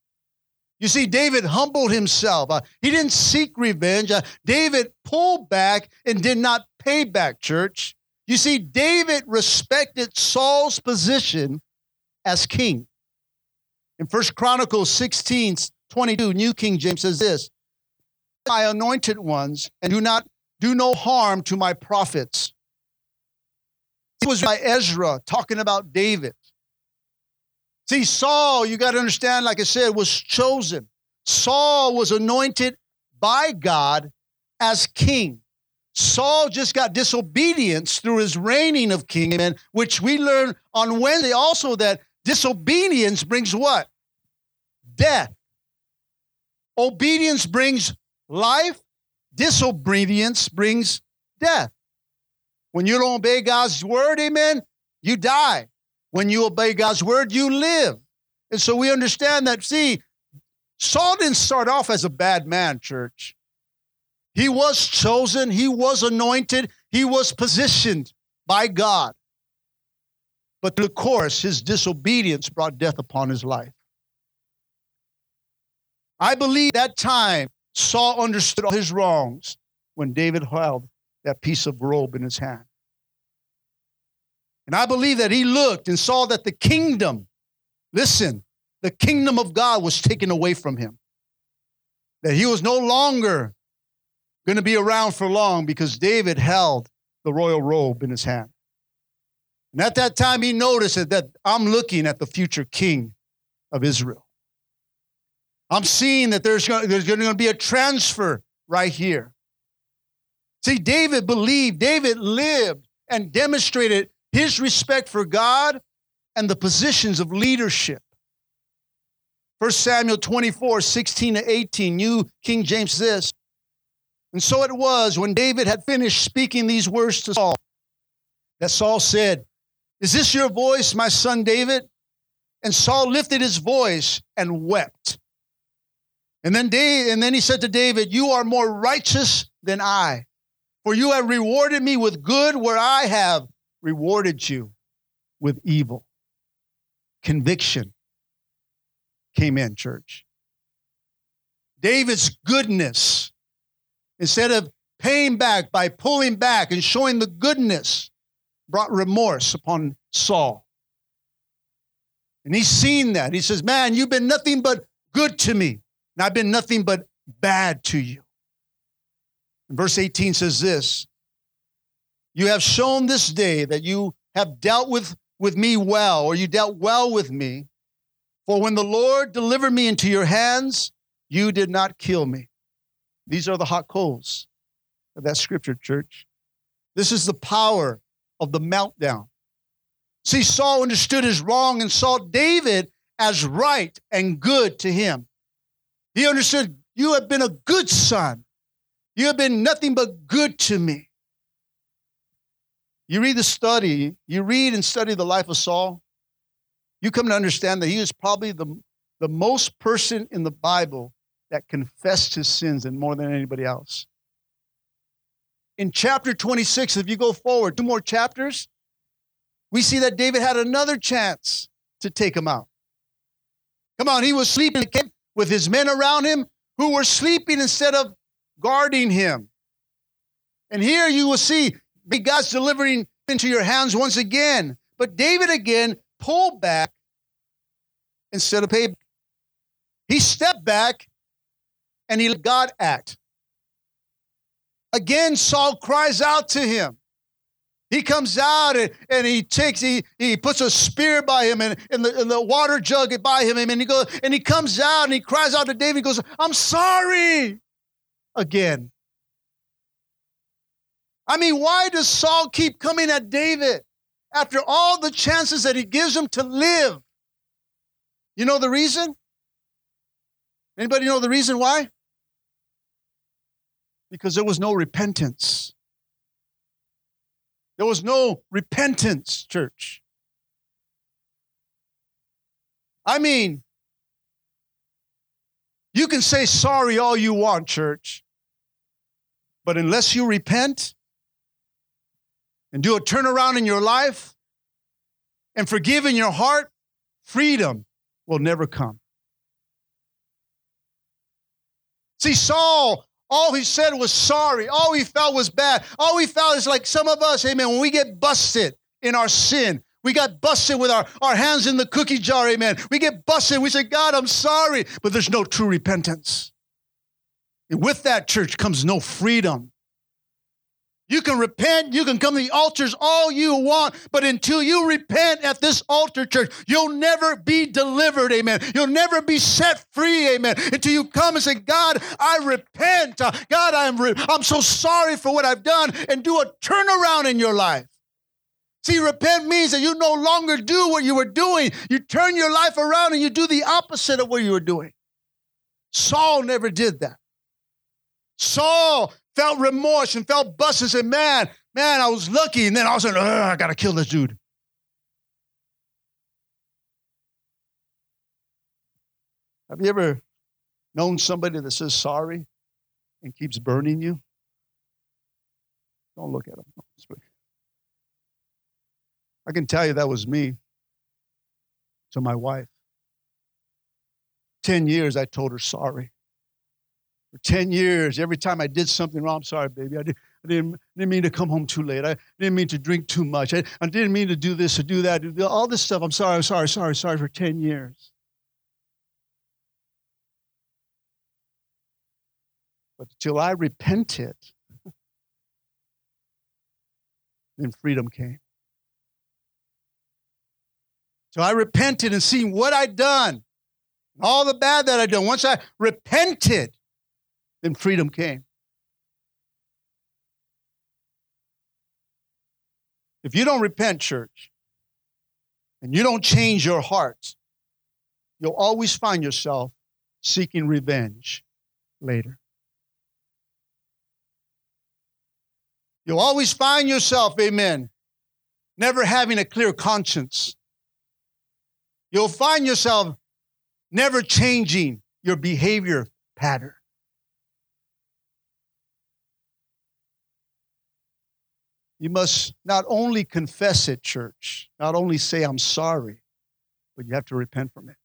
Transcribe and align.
You 0.80 0.88
see, 0.88 1.06
David 1.06 1.44
humbled 1.44 1.92
himself. 1.92 2.50
Uh, 2.50 2.60
he 2.82 2.90
didn't 2.90 3.12
seek 3.12 3.56
revenge. 3.56 4.10
Uh, 4.10 4.22
David 4.44 4.92
pulled 5.04 5.48
back 5.48 5.88
and 6.04 6.22
did 6.22 6.36
not 6.36 6.66
pay 6.78 7.04
back, 7.04 7.40
church. 7.40 7.94
You 8.26 8.36
see, 8.36 8.58
David 8.58 9.22
respected 9.26 10.16
Saul's 10.16 10.80
position 10.80 11.60
as 12.24 12.46
king. 12.46 12.86
In 13.98 14.06
First 14.06 14.34
Chronicles 14.34 14.90
16, 14.90 15.56
22, 15.94 16.34
New 16.34 16.52
King 16.52 16.76
James 16.76 17.02
says 17.02 17.20
this 17.20 17.50
My 18.48 18.64
anointed 18.64 19.16
ones, 19.16 19.70
and 19.80 19.92
do 19.92 20.00
not 20.00 20.26
do 20.58 20.74
no 20.74 20.92
harm 20.92 21.40
to 21.42 21.56
my 21.56 21.72
prophets. 21.72 22.52
It 24.20 24.26
was 24.26 24.42
by 24.42 24.56
Ezra 24.56 25.20
talking 25.24 25.60
about 25.60 25.92
David. 25.92 26.34
See, 27.88 28.02
Saul, 28.02 28.66
you 28.66 28.76
got 28.76 28.90
to 28.92 28.98
understand, 28.98 29.44
like 29.44 29.60
I 29.60 29.62
said, 29.62 29.90
was 29.90 30.10
chosen. 30.10 30.88
Saul 31.26 31.94
was 31.94 32.10
anointed 32.10 32.76
by 33.20 33.52
God 33.52 34.10
as 34.58 34.88
king. 34.88 35.42
Saul 35.94 36.48
just 36.48 36.74
got 36.74 36.92
disobedience 36.92 38.00
through 38.00 38.16
his 38.16 38.36
reigning 38.36 38.90
of 38.90 39.06
king, 39.06 39.32
amen, 39.32 39.54
which 39.70 40.02
we 40.02 40.18
learn 40.18 40.56
on 40.72 40.98
Wednesday 40.98 41.30
also 41.30 41.76
that 41.76 42.00
disobedience 42.24 43.22
brings 43.22 43.54
what? 43.54 43.86
Death. 44.96 45.32
Obedience 46.76 47.46
brings 47.46 47.94
life, 48.28 48.80
disobedience 49.34 50.48
brings 50.48 51.00
death. 51.38 51.70
When 52.72 52.86
you 52.86 52.98
don't 52.98 53.16
obey 53.16 53.42
God's 53.42 53.84
word, 53.84 54.18
amen, 54.18 54.62
you 55.02 55.16
die. 55.16 55.68
When 56.10 56.28
you 56.28 56.46
obey 56.46 56.74
God's 56.74 57.02
word, 57.02 57.32
you 57.32 57.50
live. 57.50 57.96
And 58.50 58.60
so 58.60 58.76
we 58.76 58.90
understand 58.90 59.46
that, 59.46 59.62
see, 59.62 60.02
Saul 60.78 61.16
didn't 61.16 61.36
start 61.36 61.68
off 61.68 61.90
as 61.90 62.04
a 62.04 62.10
bad 62.10 62.46
man, 62.46 62.80
church. 62.80 63.36
He 64.34 64.48
was 64.48 64.86
chosen, 64.86 65.50
he 65.50 65.68
was 65.68 66.02
anointed, 66.02 66.70
he 66.90 67.04
was 67.04 67.32
positioned 67.32 68.12
by 68.46 68.66
God. 68.66 69.14
But 70.60 70.78
of 70.80 70.94
course, 70.94 71.42
his 71.42 71.62
disobedience 71.62 72.48
brought 72.48 72.78
death 72.78 72.98
upon 72.98 73.28
his 73.28 73.44
life. 73.44 73.72
I 76.24 76.34
believe 76.34 76.72
that 76.72 76.96
time 76.96 77.48
Saul 77.74 78.18
understood 78.18 78.64
all 78.64 78.70
his 78.70 78.90
wrongs 78.90 79.58
when 79.94 80.14
David 80.14 80.42
held 80.42 80.88
that 81.24 81.42
piece 81.42 81.66
of 81.66 81.82
robe 81.82 82.14
in 82.14 82.22
his 82.22 82.38
hand. 82.38 82.64
And 84.66 84.74
I 84.74 84.86
believe 84.86 85.18
that 85.18 85.30
he 85.30 85.44
looked 85.44 85.86
and 85.86 85.98
saw 85.98 86.24
that 86.24 86.44
the 86.44 86.50
kingdom, 86.50 87.26
listen, 87.92 88.42
the 88.80 88.90
kingdom 88.90 89.38
of 89.38 89.52
God 89.52 89.82
was 89.82 90.00
taken 90.00 90.30
away 90.30 90.54
from 90.54 90.78
him. 90.78 90.98
That 92.22 92.32
he 92.32 92.46
was 92.46 92.62
no 92.62 92.78
longer 92.78 93.52
going 94.46 94.56
to 94.56 94.62
be 94.62 94.76
around 94.76 95.14
for 95.14 95.26
long 95.26 95.66
because 95.66 95.98
David 95.98 96.38
held 96.38 96.88
the 97.24 97.34
royal 97.34 97.60
robe 97.60 98.02
in 98.02 98.08
his 98.08 98.24
hand. 98.24 98.48
And 99.72 99.82
at 99.82 99.94
that 99.96 100.16
time, 100.16 100.40
he 100.40 100.54
noticed 100.54 100.94
that, 100.94 101.10
that 101.10 101.26
I'm 101.44 101.66
looking 101.66 102.06
at 102.06 102.18
the 102.18 102.26
future 102.26 102.64
king 102.64 103.12
of 103.70 103.84
Israel. 103.84 104.23
I'm 105.74 105.84
seeing 105.84 106.30
that 106.30 106.44
there's, 106.44 106.66
there's 106.66 107.04
going 107.04 107.20
to 107.20 107.34
be 107.34 107.48
a 107.48 107.54
transfer 107.54 108.42
right 108.68 108.92
here. 108.92 109.32
See, 110.64 110.76
David 110.76 111.26
believed, 111.26 111.80
David 111.80 112.16
lived 112.16 112.86
and 113.08 113.32
demonstrated 113.32 114.10
his 114.30 114.60
respect 114.60 115.08
for 115.08 115.24
God 115.24 115.80
and 116.36 116.48
the 116.48 116.54
positions 116.54 117.18
of 117.18 117.32
leadership. 117.32 118.00
1 119.58 119.70
Samuel 119.72 120.16
24, 120.16 120.80
16 120.80 121.34
to 121.34 121.50
18, 121.50 121.96
New 121.96 122.28
King 122.44 122.62
James 122.62 122.92
says, 122.92 123.32
And 124.32 124.42
so 124.42 124.62
it 124.62 124.72
was 124.72 125.18
when 125.18 125.34
David 125.34 125.66
had 125.66 125.84
finished 125.84 126.22
speaking 126.22 126.68
these 126.68 126.88
words 126.88 127.20
to 127.22 127.34
Saul, 127.34 127.56
that 128.60 128.70
Saul 128.70 129.00
said, 129.00 129.44
Is 130.00 130.12
this 130.12 130.34
your 130.34 130.50
voice, 130.50 130.94
my 130.94 131.08
son 131.08 131.42
David? 131.42 131.82
And 132.62 132.72
Saul 132.72 133.10
lifted 133.10 133.40
his 133.40 133.58
voice 133.58 134.22
and 134.36 134.64
wept. 134.66 135.18
And 136.44 136.54
then, 136.54 136.68
David, 136.68 137.12
and 137.12 137.22
then 137.22 137.32
he 137.32 137.40
said 137.40 137.62
to 137.62 137.68
David, 137.68 138.12
You 138.12 138.28
are 138.28 138.44
more 138.44 138.70
righteous 138.70 139.46
than 139.62 139.80
I, 139.80 140.26
for 140.84 140.94
you 140.94 141.12
have 141.12 141.28
rewarded 141.28 141.82
me 141.82 141.96
with 141.96 142.22
good 142.22 142.54
where 142.54 142.76
I 142.76 143.06
have 143.06 143.46
rewarded 143.80 144.46
you 144.48 144.72
with 145.40 145.58
evil. 145.64 146.04
Conviction 147.22 147.94
came 149.34 149.56
in, 149.56 149.74
church. 149.74 150.26
David's 151.80 152.36
goodness, 152.46 153.32
instead 154.18 154.50
of 154.50 154.70
paying 154.98 155.36
back 155.36 155.72
by 155.72 155.88
pulling 155.88 156.36
back 156.36 156.70
and 156.70 156.84
showing 156.84 157.18
the 157.18 157.26
goodness, 157.26 158.10
brought 158.68 158.90
remorse 158.90 159.54
upon 159.54 159.96
Saul. 160.12 160.66
And 162.44 162.54
he's 162.54 162.68
seen 162.68 163.14
that. 163.14 163.32
He 163.32 163.40
says, 163.40 163.62
Man, 163.62 163.94
you've 163.94 164.10
been 164.10 164.26
nothing 164.26 164.60
but 164.60 164.84
good 165.12 165.38
to 165.40 165.54
me, 165.54 165.80
and 166.16 166.24
I've 166.24 166.34
been 166.34 166.50
nothing 166.50 166.82
but 166.82 167.06
bad 167.40 167.82
to 167.84 167.98
you. 167.98 168.22
verse 169.70 169.98
18 169.98 170.34
says 170.34 170.60
this 170.60 171.06
You 172.34 172.48
have 172.48 172.62
shown 172.62 173.06
this 173.06 173.28
day 173.28 173.64
that 173.64 173.82
you 173.82 174.14
have 174.34 174.60
dealt 174.60 174.88
with, 174.88 175.16
with 175.38 175.56
me 175.56 175.76
well, 175.76 176.24
or 176.24 176.34
you 176.34 176.46
dealt 176.46 176.76
well 176.76 177.12
with 177.12 177.30
me. 177.30 177.66
For 178.46 178.60
when 178.60 178.74
the 178.74 178.84
Lord 178.84 179.32
delivered 179.32 179.72
me 179.72 179.88
into 179.88 180.10
your 180.10 180.26
hands, 180.26 180.92
you 181.30 181.50
did 181.50 181.70
not 181.70 181.96
kill 181.96 182.26
me. 182.26 182.48
These 183.26 183.48
are 183.48 183.56
the 183.56 183.64
hot 183.64 183.88
coals 183.88 184.46
of 185.16 185.24
that 185.24 185.38
scripture, 185.38 185.74
church. 185.74 186.26
This 186.94 187.10
is 187.10 187.24
the 187.24 187.34
power 187.34 188.00
of 188.40 188.52
the 188.52 188.60
meltdown. 188.60 189.28
See, 190.24 190.42
Saul 190.42 190.82
understood 190.82 191.24
his 191.24 191.40
wrong 191.40 191.80
and 191.80 191.90
saw 191.90 192.18
David 192.18 192.90
as 193.18 193.44
right 193.44 193.98
and 194.10 194.40
good 194.40 194.78
to 194.80 194.92
him. 194.92 195.26
He 196.14 196.26
understood, 196.26 196.76
You 196.94 197.14
have 197.14 197.28
been 197.28 197.42
a 197.42 197.48
good 197.48 197.88
son. 197.88 198.44
You 199.16 199.26
have 199.26 199.36
been 199.36 199.62
nothing 199.62 199.94
but 199.94 200.26
good 200.26 200.58
to 200.60 200.78
me. 200.78 201.10
You 203.06 203.20
read 203.20 203.36
the 203.36 203.44
study, 203.44 204.16
you 204.26 204.42
read 204.42 204.74
and 204.74 204.84
study 204.84 205.14
the 205.14 205.26
life 205.26 205.48
of 205.48 205.56
Saul, 205.56 206.00
you 207.04 207.10
come 207.10 207.28
to 207.28 207.34
understand 207.34 207.82
that 207.82 207.88
he 207.88 207.98
is 207.98 208.12
probably 208.12 208.52
the, 208.52 208.66
the 209.20 209.28
most 209.28 209.78
person 209.78 210.26
in 210.30 210.42
the 210.42 210.50
Bible 210.50 211.12
that 211.50 211.68
confessed 211.68 212.34
his 212.34 212.48
sins 212.48 212.86
and 212.86 212.98
more 212.98 213.14
than 213.14 213.32
anybody 213.32 213.62
else. 213.62 214.06
In 215.76 215.90
chapter 215.90 216.32
26, 216.32 216.96
if 216.96 217.08
you 217.08 217.16
go 217.16 217.34
forward 217.34 217.76
two 217.76 217.82
more 217.82 218.00
chapters, 218.00 218.68
we 219.70 219.82
see 219.82 219.98
that 219.98 220.16
David 220.16 220.40
had 220.40 220.56
another 220.56 220.96
chance 220.96 221.68
to 222.00 222.08
take 222.08 222.34
him 222.34 222.48
out. 222.48 222.68
Come 223.98 224.08
on, 224.08 224.22
he 224.22 224.32
was 224.32 224.48
sleeping 224.48 224.84
with 225.34 225.48
his 225.48 225.68
men 225.68 225.88
around 225.88 226.24
him 226.24 226.46
who 226.78 226.94
were 226.94 227.04
sleeping 227.04 227.60
instead 227.60 227.94
of 227.94 228.14
guarding 228.60 229.10
him. 229.10 229.48
And 230.70 230.82
here 230.82 231.08
you 231.08 231.28
will 231.28 231.38
see 231.38 231.74
God's 232.08 232.50
delivering 232.50 233.06
into 233.28 233.48
your 233.48 233.62
hands 233.62 233.94
once 233.96 234.16
again. 234.16 234.76
But 234.98 235.16
David 235.16 235.50
again 235.50 235.96
pulled 236.20 236.60
back 236.60 236.92
instead 238.32 238.64
of 238.64 238.70
pay. 238.70 238.94
He 240.08 240.20
stepped 240.20 240.64
back 240.64 241.06
and 242.08 242.20
he 242.20 242.28
let 242.28 242.42
God 242.42 242.72
act. 242.78 243.16
Again, 244.92 245.36
Saul 245.36 245.76
cries 245.76 246.20
out 246.20 246.48
to 246.50 246.60
him. 246.60 246.98
He 247.94 248.02
comes 248.02 248.38
out 248.38 248.76
and, 248.76 248.90
and 249.08 249.24
he 249.24 249.44
takes, 249.44 249.80
he, 249.80 250.02
he 250.18 250.36
puts 250.36 250.60
a 250.60 250.68
spear 250.68 251.22
by 251.22 251.44
him 251.44 251.60
and, 251.60 251.76
and, 251.92 252.04
the, 252.04 252.20
and 252.20 252.28
the 252.28 252.42
water 252.42 252.80
jug 252.80 253.22
by 253.22 253.44
him. 253.44 253.56
And 253.56 253.80
he 253.80 253.86
goes, 253.86 254.06
and 254.24 254.34
he 254.34 254.40
comes 254.40 254.80
out 254.80 255.04
and 255.04 255.12
he 255.12 255.20
cries 255.20 255.54
out 255.54 255.66
to 255.66 255.74
David. 255.74 255.98
He 255.98 256.02
goes, 256.02 256.20
I'm 256.40 256.52
sorry. 256.52 257.60
Again. 258.34 258.90
I 261.28 261.36
mean, 261.36 261.60
why 261.60 261.88
does 261.88 262.08
Saul 262.08 262.48
keep 262.48 262.80
coming 262.80 263.10
at 263.10 263.30
David 263.30 263.82
after 264.34 264.58
all 264.66 264.98
the 264.98 265.12
chances 265.12 265.62
that 265.62 265.76
he 265.76 265.84
gives 265.84 266.16
him 266.16 266.26
to 266.30 266.42
live? 266.42 266.98
You 268.34 268.44
know 268.44 268.58
the 268.58 268.70
reason? 268.70 269.14
Anybody 270.76 271.06
know 271.06 271.20
the 271.20 271.30
reason 271.30 271.60
why? 271.60 271.90
Because 274.10 274.34
there 274.34 274.42
was 274.42 274.58
no 274.58 274.72
repentance. 274.72 275.73
There 277.76 277.86
was 277.86 278.04
no 278.04 278.42
repentance, 278.50 279.44
church. 279.44 280.02
I 283.04 283.18
mean, 283.18 283.62
you 285.92 286.08
can 286.08 286.22
say 286.22 286.46
sorry 286.46 286.98
all 286.98 287.16
you 287.16 287.34
want, 287.34 287.66
church, 287.66 288.24
but 289.64 289.76
unless 289.76 290.14
you 290.14 290.26
repent 290.26 290.94
and 292.72 292.82
do 292.82 292.96
a 292.96 293.00
turnaround 293.00 293.56
in 293.56 293.66
your 293.66 293.80
life 293.80 294.34
and 295.54 295.68
forgive 295.68 296.06
in 296.06 296.16
your 296.16 296.32
heart, 296.32 296.70
freedom 297.22 297.86
will 298.26 298.38
never 298.40 298.66
come. 298.66 299.00
See, 302.18 302.34
Saul 302.34 303.06
all 303.34 303.52
he 303.52 303.64
said 303.64 303.90
was 303.94 304.12
sorry. 304.12 304.68
All 304.68 304.92
he 304.92 305.02
felt 305.02 305.34
was 305.34 305.50
bad. 305.50 305.84
All 305.98 306.16
he 306.18 306.26
felt 306.26 306.56
is 306.56 306.68
like 306.68 306.86
some 306.86 307.08
of 307.08 307.20
us, 307.20 307.44
amen, 307.44 307.68
when 307.68 307.80
we 307.80 307.90
get 307.90 308.20
busted 308.20 308.76
in 309.02 309.16
our 309.16 309.28
sin, 309.28 309.82
we 310.04 310.12
got 310.12 310.40
busted 310.40 310.78
with 310.78 310.90
our, 310.90 311.04
our 311.20 311.34
hands 311.34 311.66
in 311.66 311.76
the 311.76 311.86
cookie 311.86 312.18
jar, 312.18 312.48
amen. 312.48 312.76
We 312.90 312.98
get 312.98 313.26
busted. 313.26 313.60
We 313.60 313.70
say, 313.70 313.84
God, 313.84 314.14
I'm 314.14 314.26
sorry. 314.26 314.84
But 315.02 315.12
there's 315.12 315.30
no 315.30 315.44
true 315.44 315.66
repentance. 315.66 316.52
And 317.70 317.82
with 317.82 318.04
that, 318.04 318.28
church, 318.28 318.56
comes 318.56 318.84
no 318.84 319.00
freedom. 319.00 319.72
You 321.14 321.22
can 321.22 321.38
repent, 321.38 321.94
you 321.94 322.04
can 322.04 322.18
come 322.18 322.34
to 322.34 322.42
the 322.42 322.50
altars 322.50 322.92
all 323.00 323.30
you 323.30 323.54
want, 323.54 323.94
but 324.10 324.24
until 324.24 324.60
you 324.60 324.88
repent 324.88 325.44
at 325.44 325.60
this 325.60 325.80
altar, 325.88 326.26
church, 326.26 326.52
you'll 326.66 326.88
never 326.88 327.36
be 327.36 327.66
delivered, 327.66 328.32
amen. 328.32 328.58
You'll 328.74 328.88
never 328.88 329.22
be 329.22 329.38
set 329.38 329.84
free, 329.92 330.34
amen, 330.34 330.56
until 330.72 330.92
you 330.92 331.04
come 331.04 331.36
and 331.36 331.44
say, 331.44 331.54
God, 331.54 332.02
I 332.18 332.38
repent. 332.42 333.18
God, 333.18 333.74
I'm, 333.74 333.96
re- 333.96 334.14
I'm 334.28 334.42
so 334.42 334.60
sorry 334.60 335.16
for 335.16 335.32
what 335.32 335.44
I've 335.44 335.62
done, 335.62 335.92
and 336.08 336.24
do 336.24 336.40
a 336.40 336.52
turnaround 336.60 337.30
in 337.30 337.38
your 337.38 337.54
life. 337.54 337.86
See, 338.82 338.98
repent 338.98 339.46
means 339.46 339.70
that 339.70 339.82
you 339.82 339.94
no 339.94 340.14
longer 340.14 340.56
do 340.56 340.88
what 340.88 341.04
you 341.04 341.14
were 341.14 341.26
doing. 341.26 341.70
You 341.88 342.00
turn 342.00 342.34
your 342.34 342.52
life 342.52 342.76
around 342.76 343.12
and 343.12 343.22
you 343.22 343.30
do 343.30 343.46
the 343.46 343.62
opposite 343.62 344.18
of 344.18 344.26
what 344.26 344.42
you 344.42 344.50
were 344.50 344.58
doing. 344.58 344.90
Saul 345.92 346.42
never 346.42 346.70
did 346.70 346.98
that. 347.00 347.18
Saul 348.36 349.14
felt 349.36 349.58
remorse 349.58 350.14
and 350.14 350.26
felt 350.26 350.56
busted 350.56 350.84
and 350.84 350.90
said, 350.90 351.06
man, 351.06 351.48
man, 351.74 352.00
I 352.00 352.08
was 352.08 352.28
lucky. 352.30 352.66
And 352.66 352.76
then 352.76 352.86
all 352.86 352.96
of 352.96 352.98
a 352.98 353.00
sudden, 353.08 353.22
I 353.22 353.56
got 353.56 353.68
to 353.68 353.74
kill 353.74 353.92
this 353.92 354.08
dude. 354.08 354.36
Have 359.68 359.80
you 359.80 359.88
ever 359.88 360.20
known 360.94 361.18
somebody 361.18 361.58
that 361.60 361.70
says 361.70 361.94
sorry 361.94 362.46
and 363.22 363.34
keeps 363.34 363.58
burning 363.58 364.00
you? 364.00 364.20
Don't 366.16 366.30
look 366.30 366.46
at 366.46 366.54
them. 366.54 366.64
I 369.46 369.52
can 369.52 369.66
tell 369.66 369.86
you 369.86 369.94
that 369.94 370.08
was 370.08 370.28
me 370.28 370.54
to 372.12 372.20
my 372.20 372.34
wife. 372.34 372.68
10 374.62 374.86
years 374.86 375.16
I 375.16 375.24
told 375.24 375.52
her 375.52 375.58
sorry 375.58 376.10
for 377.34 377.38
10 377.38 377.72
years, 377.72 378.20
every 378.20 378.36
time 378.36 378.60
I 378.60 378.68
did 378.68 378.88
something 378.88 379.20
wrong, 379.20 379.38
I'm 379.38 379.42
sorry, 379.42 379.68
baby. 379.68 379.98
I, 379.98 380.04
did, 380.04 380.16
I 380.44 380.48
didn't, 380.48 380.80
didn't 380.96 381.10
mean 381.10 381.24
to 381.24 381.30
come 381.30 381.48
home 381.48 381.66
too 381.66 381.82
late. 381.82 382.04
I 382.04 382.16
didn't 382.38 382.54
mean 382.54 382.68
to 382.68 382.78
drink 382.78 383.08
too 383.08 383.24
much. 383.24 383.52
I, 383.52 383.64
I 383.80 383.86
didn't 383.88 384.12
mean 384.12 384.28
to 384.28 384.36
do 384.36 384.54
this 384.54 384.78
or 384.78 384.84
do 384.84 385.02
that. 385.02 385.24
All 385.40 385.66
this 385.66 385.82
stuff. 385.82 386.00
I'm 386.02 386.12
sorry, 386.12 386.36
I'm 386.36 386.44
sorry, 386.44 386.68
sorry, 386.68 386.94
sorry 386.94 387.18
for 387.18 387.26
10 387.26 387.60
years. 387.60 388.12
But 393.00 393.08
till 393.18 393.40
I 393.40 393.50
repented, 393.50 394.36
then 397.58 397.72
freedom 397.80 398.08
came. 398.08 398.38
So 401.32 401.42
I 401.42 401.50
repented 401.50 402.12
and 402.12 402.22
seen 402.22 402.52
what 402.52 402.72
I'd 402.72 402.94
done, 402.94 403.42
all 404.20 404.44
the 404.44 404.54
bad 404.54 404.86
that 404.86 405.00
I'd 405.00 405.10
done. 405.10 405.26
Once 405.26 405.44
I 405.44 405.58
repented, 405.80 406.76
then 407.64 407.74
freedom 407.74 408.10
came. 408.10 408.44
If 413.24 413.34
you 413.34 413.46
don't 413.46 413.62
repent, 413.62 414.02
church, 414.02 414.52
and 415.80 415.94
you 415.94 416.02
don't 416.02 416.22
change 416.22 416.66
your 416.66 416.82
heart, 416.82 417.36
you'll 418.38 418.52
always 418.52 418.94
find 418.94 419.24
yourself 419.24 419.72
seeking 420.20 420.68
revenge 420.68 421.42
later. 422.02 422.38
You'll 426.04 426.20
always 426.20 426.52
find 426.52 426.86
yourself, 426.86 427.40
amen, 427.40 427.88
never 428.76 429.06
having 429.06 429.38
a 429.38 429.44
clear 429.46 429.72
conscience. 429.72 430.54
You'll 432.10 432.28
find 432.28 432.66
yourself 432.66 433.16
never 433.90 434.20
changing 434.20 435.00
your 435.22 435.36
behavior 435.36 436.08
pattern. 436.36 436.74
You 441.98 442.10
must 442.10 442.54
not 442.64 442.84
only 442.88 443.24
confess 443.24 443.88
it, 443.88 444.02
church, 444.02 444.68
not 444.78 444.94
only 444.94 445.18
say, 445.18 445.42
I'm 445.42 445.58
sorry, 445.58 446.22
but 446.96 447.06
you 447.06 447.14
have 447.14 447.24
to 447.26 447.36
repent 447.36 447.72
from 447.72 447.88
it. 447.88 447.96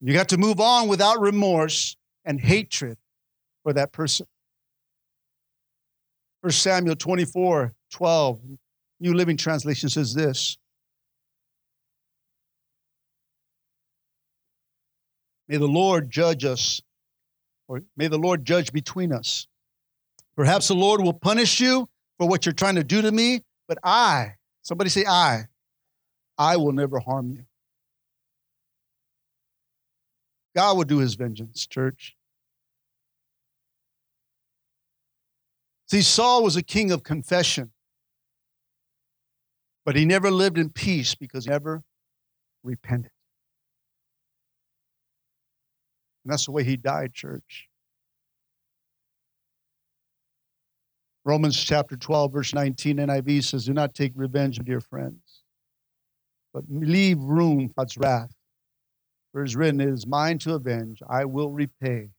You 0.00 0.12
got 0.12 0.28
to 0.30 0.36
move 0.36 0.60
on 0.60 0.88
without 0.88 1.20
remorse 1.20 1.96
and 2.24 2.40
hatred 2.40 2.98
for 3.62 3.72
that 3.72 3.92
person. 3.92 4.26
1 6.40 6.50
Samuel 6.50 6.96
24 6.96 7.72
12, 7.92 8.40
New 8.98 9.14
Living 9.14 9.36
Translation 9.36 9.88
says 9.88 10.12
this 10.12 10.56
May 15.46 15.58
the 15.58 15.68
Lord 15.68 16.10
judge 16.10 16.44
us 16.44 16.80
or 17.68 17.82
may 17.96 18.08
the 18.08 18.18
Lord 18.18 18.44
judge 18.44 18.72
between 18.72 19.12
us. 19.12 19.46
Perhaps 20.36 20.68
the 20.68 20.74
Lord 20.74 21.02
will 21.02 21.12
punish 21.12 21.60
you 21.60 21.88
for 22.18 22.26
what 22.28 22.46
you're 22.46 22.52
trying 22.54 22.76
to 22.76 22.84
do 22.84 23.02
to 23.02 23.12
me, 23.12 23.42
but 23.68 23.78
I, 23.84 24.36
somebody 24.62 24.90
say, 24.90 25.04
I, 25.06 25.44
I 26.38 26.56
will 26.56 26.72
never 26.72 26.98
harm 26.98 27.30
you. 27.30 27.44
God 30.54 30.76
will 30.76 30.84
do 30.84 30.98
his 30.98 31.14
vengeance, 31.14 31.66
church. 31.66 32.16
See, 35.86 36.02
Saul 36.02 36.42
was 36.42 36.56
a 36.56 36.62
king 36.62 36.90
of 36.90 37.02
confession, 37.02 37.72
but 39.84 39.96
he 39.96 40.04
never 40.04 40.30
lived 40.30 40.56
in 40.56 40.70
peace 40.70 41.14
because 41.14 41.44
he 41.44 41.50
never 41.50 41.82
repented. 42.62 43.10
And 46.24 46.32
that's 46.32 46.46
the 46.46 46.52
way 46.52 46.64
he 46.64 46.76
died, 46.76 47.12
church. 47.12 47.68
Romans 51.24 51.62
chapter 51.62 51.96
12, 51.96 52.32
verse 52.32 52.54
19, 52.54 52.96
NIV 52.96 53.44
says, 53.44 53.66
Do 53.66 53.72
not 53.72 53.94
take 53.94 54.12
revenge, 54.16 54.58
dear 54.58 54.80
friends, 54.80 55.42
but 56.52 56.64
leave 56.68 57.18
room 57.18 57.68
for 57.68 57.74
God's 57.78 57.96
wrath. 57.96 58.34
For 59.32 59.42
it 59.42 59.46
is 59.46 59.56
written, 59.56 59.80
It 59.80 59.88
is 59.88 60.06
mine 60.06 60.38
to 60.40 60.54
avenge, 60.54 61.00
I 61.08 61.24
will 61.24 61.50
repay, 61.50 62.10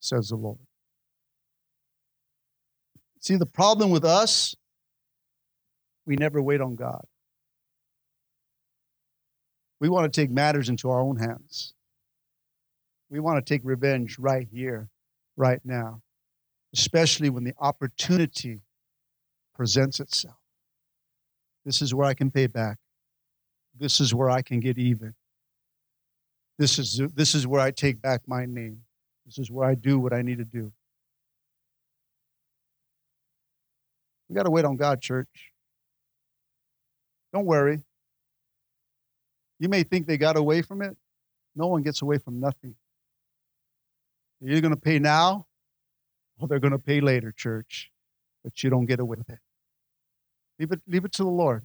says 0.00 0.28
the 0.28 0.36
Lord. 0.36 0.58
See, 3.20 3.36
the 3.36 3.46
problem 3.46 3.90
with 3.90 4.04
us, 4.04 4.56
we 6.06 6.16
never 6.16 6.42
wait 6.42 6.60
on 6.60 6.74
God. 6.74 7.04
We 9.80 9.88
want 9.88 10.12
to 10.12 10.20
take 10.20 10.30
matters 10.30 10.68
into 10.68 10.90
our 10.90 11.00
own 11.00 11.18
hands. 11.18 11.74
We 13.10 13.20
want 13.20 13.44
to 13.44 13.54
take 13.54 13.62
revenge 13.64 14.18
right 14.18 14.48
here, 14.50 14.88
right 15.36 15.60
now, 15.64 16.02
especially 16.74 17.30
when 17.30 17.44
the 17.44 17.54
opportunity 17.58 18.60
presents 19.54 20.00
itself. 20.00 20.36
This 21.64 21.82
is 21.82 21.94
where 21.94 22.06
I 22.06 22.14
can 22.14 22.30
pay 22.30 22.46
back. 22.46 22.78
This 23.78 24.00
is 24.00 24.14
where 24.14 24.30
I 24.30 24.42
can 24.42 24.60
get 24.60 24.78
even. 24.78 25.14
This 26.58 26.78
is, 26.78 27.00
this 27.14 27.34
is 27.34 27.46
where 27.46 27.60
I 27.60 27.70
take 27.70 28.00
back 28.00 28.22
my 28.26 28.44
name. 28.46 28.82
This 29.26 29.38
is 29.38 29.50
where 29.50 29.68
I 29.68 29.74
do 29.74 29.98
what 29.98 30.12
I 30.12 30.22
need 30.22 30.38
to 30.38 30.44
do. 30.44 30.72
We 34.28 34.34
got 34.34 34.44
to 34.44 34.50
wait 34.50 34.64
on 34.64 34.76
God, 34.76 35.00
church. 35.00 35.52
Don't 37.32 37.46
worry. 37.46 37.82
You 39.58 39.68
may 39.68 39.82
think 39.82 40.06
they 40.06 40.16
got 40.16 40.36
away 40.36 40.62
from 40.62 40.82
it. 40.82 40.96
No 41.54 41.66
one 41.66 41.82
gets 41.82 42.02
away 42.02 42.18
from 42.18 42.40
nothing. 42.40 42.74
You're 44.40 44.60
going 44.60 44.74
to 44.74 44.80
pay 44.80 44.98
now, 44.98 45.47
or 46.38 46.48
they're 46.48 46.58
going 46.58 46.72
to 46.72 46.78
pay 46.78 47.00
later, 47.00 47.32
church. 47.32 47.90
But 48.44 48.62
you 48.62 48.70
don't 48.70 48.86
get 48.86 49.00
away 49.00 49.16
with 49.18 49.30
it. 49.30 49.38
Leave 50.58 50.72
it, 50.72 50.80
leave 50.86 51.04
it 51.04 51.12
to 51.12 51.24
the 51.24 51.30
Lord. 51.30 51.64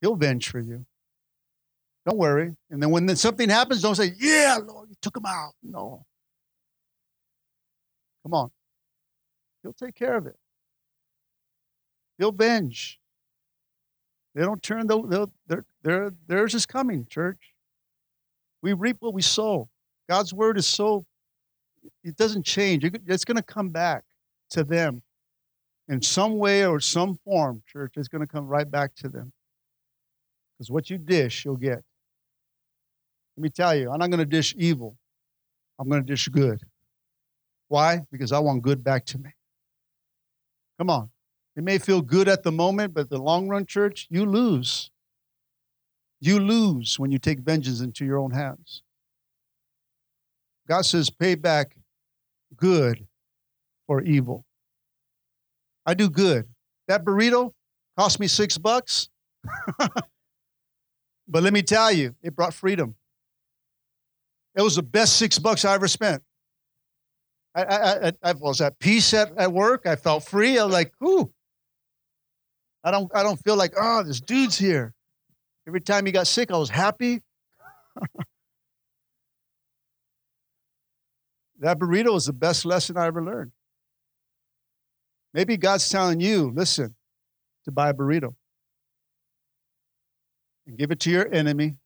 He'll 0.00 0.16
venge 0.16 0.48
for 0.48 0.60
you. 0.60 0.84
Don't 2.04 2.18
worry. 2.18 2.56
And 2.70 2.82
then 2.82 2.90
when 2.90 3.14
something 3.16 3.48
happens, 3.48 3.82
don't 3.82 3.94
say, 3.94 4.12
Yeah, 4.18 4.58
Lord, 4.64 4.88
you 4.88 4.96
took 5.00 5.16
him 5.16 5.26
out. 5.26 5.52
No. 5.62 6.04
Come 8.24 8.34
on. 8.34 8.50
He'll 9.62 9.72
take 9.72 9.94
care 9.94 10.16
of 10.16 10.26
it. 10.26 10.36
He'll 12.18 12.32
venge. 12.32 12.98
They 14.34 14.42
don't 14.42 14.62
turn 14.62 14.86
the 14.86 15.28
they're, 15.82 16.12
theirs 16.26 16.54
is 16.54 16.66
coming, 16.66 17.06
church. 17.06 17.52
We 18.62 18.72
reap 18.72 18.96
what 19.00 19.14
we 19.14 19.22
sow. 19.22 19.68
God's 20.08 20.32
word 20.32 20.56
is 20.56 20.66
so 20.66 21.04
it 22.04 22.16
doesn't 22.16 22.44
change. 22.44 22.84
It's 23.06 23.24
going 23.24 23.36
to 23.36 23.42
come 23.42 23.70
back 23.70 24.04
to 24.50 24.64
them 24.64 25.02
in 25.88 26.02
some 26.02 26.38
way 26.38 26.66
or 26.66 26.80
some 26.80 27.18
form, 27.24 27.62
church. 27.66 27.94
It's 27.96 28.08
going 28.08 28.20
to 28.20 28.26
come 28.26 28.46
right 28.46 28.70
back 28.70 28.94
to 28.96 29.08
them. 29.08 29.32
Because 30.56 30.70
what 30.70 30.90
you 30.90 30.98
dish, 30.98 31.44
you'll 31.44 31.56
get. 31.56 31.82
Let 33.36 33.42
me 33.42 33.48
tell 33.48 33.74
you, 33.74 33.90
I'm 33.90 33.98
not 33.98 34.10
going 34.10 34.18
to 34.18 34.26
dish 34.26 34.54
evil. 34.56 34.96
I'm 35.78 35.88
going 35.88 36.02
to 36.02 36.06
dish 36.06 36.28
good. 36.28 36.60
Why? 37.68 38.02
Because 38.12 38.32
I 38.32 38.38
want 38.38 38.62
good 38.62 38.84
back 38.84 39.06
to 39.06 39.18
me. 39.18 39.30
Come 40.78 40.90
on. 40.90 41.10
It 41.56 41.64
may 41.64 41.78
feel 41.78 42.00
good 42.00 42.28
at 42.28 42.42
the 42.42 42.52
moment, 42.52 42.94
but 42.94 43.10
the 43.10 43.18
long 43.18 43.48
run, 43.48 43.66
church, 43.66 44.06
you 44.10 44.24
lose. 44.24 44.90
You 46.20 46.38
lose 46.38 46.98
when 46.98 47.10
you 47.10 47.18
take 47.18 47.40
vengeance 47.40 47.80
into 47.80 48.04
your 48.04 48.18
own 48.18 48.30
hands. 48.30 48.82
God 50.68 50.82
says, 50.82 51.10
pay 51.10 51.34
back 51.34 51.76
good 52.56 53.06
for 53.86 54.00
evil. 54.02 54.44
I 55.84 55.94
do 55.94 56.08
good. 56.08 56.46
That 56.88 57.04
burrito 57.04 57.52
cost 57.98 58.20
me 58.20 58.28
six 58.28 58.58
bucks. 58.58 59.08
but 59.78 61.42
let 61.42 61.52
me 61.52 61.62
tell 61.62 61.90
you, 61.90 62.14
it 62.22 62.36
brought 62.36 62.54
freedom. 62.54 62.94
It 64.54 64.62
was 64.62 64.76
the 64.76 64.82
best 64.82 65.16
six 65.16 65.38
bucks 65.38 65.64
I 65.64 65.74
ever 65.74 65.88
spent. 65.88 66.22
I, 67.54 67.62
I, 67.64 68.06
I, 68.08 68.12
I 68.22 68.32
was 68.32 68.60
at 68.60 68.78
peace 68.78 69.12
at, 69.14 69.36
at 69.36 69.52
work. 69.52 69.86
I 69.86 69.96
felt 69.96 70.24
free. 70.24 70.58
I 70.58 70.64
was 70.64 70.72
like, 70.72 70.92
ooh. 71.02 71.30
I 72.84 72.90
don't, 72.90 73.10
I 73.14 73.22
don't 73.22 73.42
feel 73.42 73.56
like, 73.56 73.74
ah, 73.78 74.00
oh, 74.00 74.02
this 74.02 74.20
dude's 74.20 74.58
here. 74.58 74.94
Every 75.66 75.80
time 75.80 76.06
he 76.06 76.12
got 76.12 76.26
sick, 76.26 76.50
I 76.50 76.56
was 76.56 76.70
happy. 76.70 77.22
that 81.62 81.78
burrito 81.78 82.12
was 82.12 82.26
the 82.26 82.32
best 82.32 82.64
lesson 82.64 82.96
I 82.96 83.06
ever 83.06 83.22
learned. 83.22 83.52
Maybe 85.32 85.56
God's 85.56 85.88
telling 85.88 86.20
you, 86.20 86.52
listen, 86.54 86.94
to 87.64 87.70
buy 87.70 87.90
a 87.90 87.94
burrito 87.94 88.34
and 90.66 90.76
give 90.76 90.90
it 90.90 90.98
to 91.00 91.10
your 91.10 91.32
enemy 91.32 91.76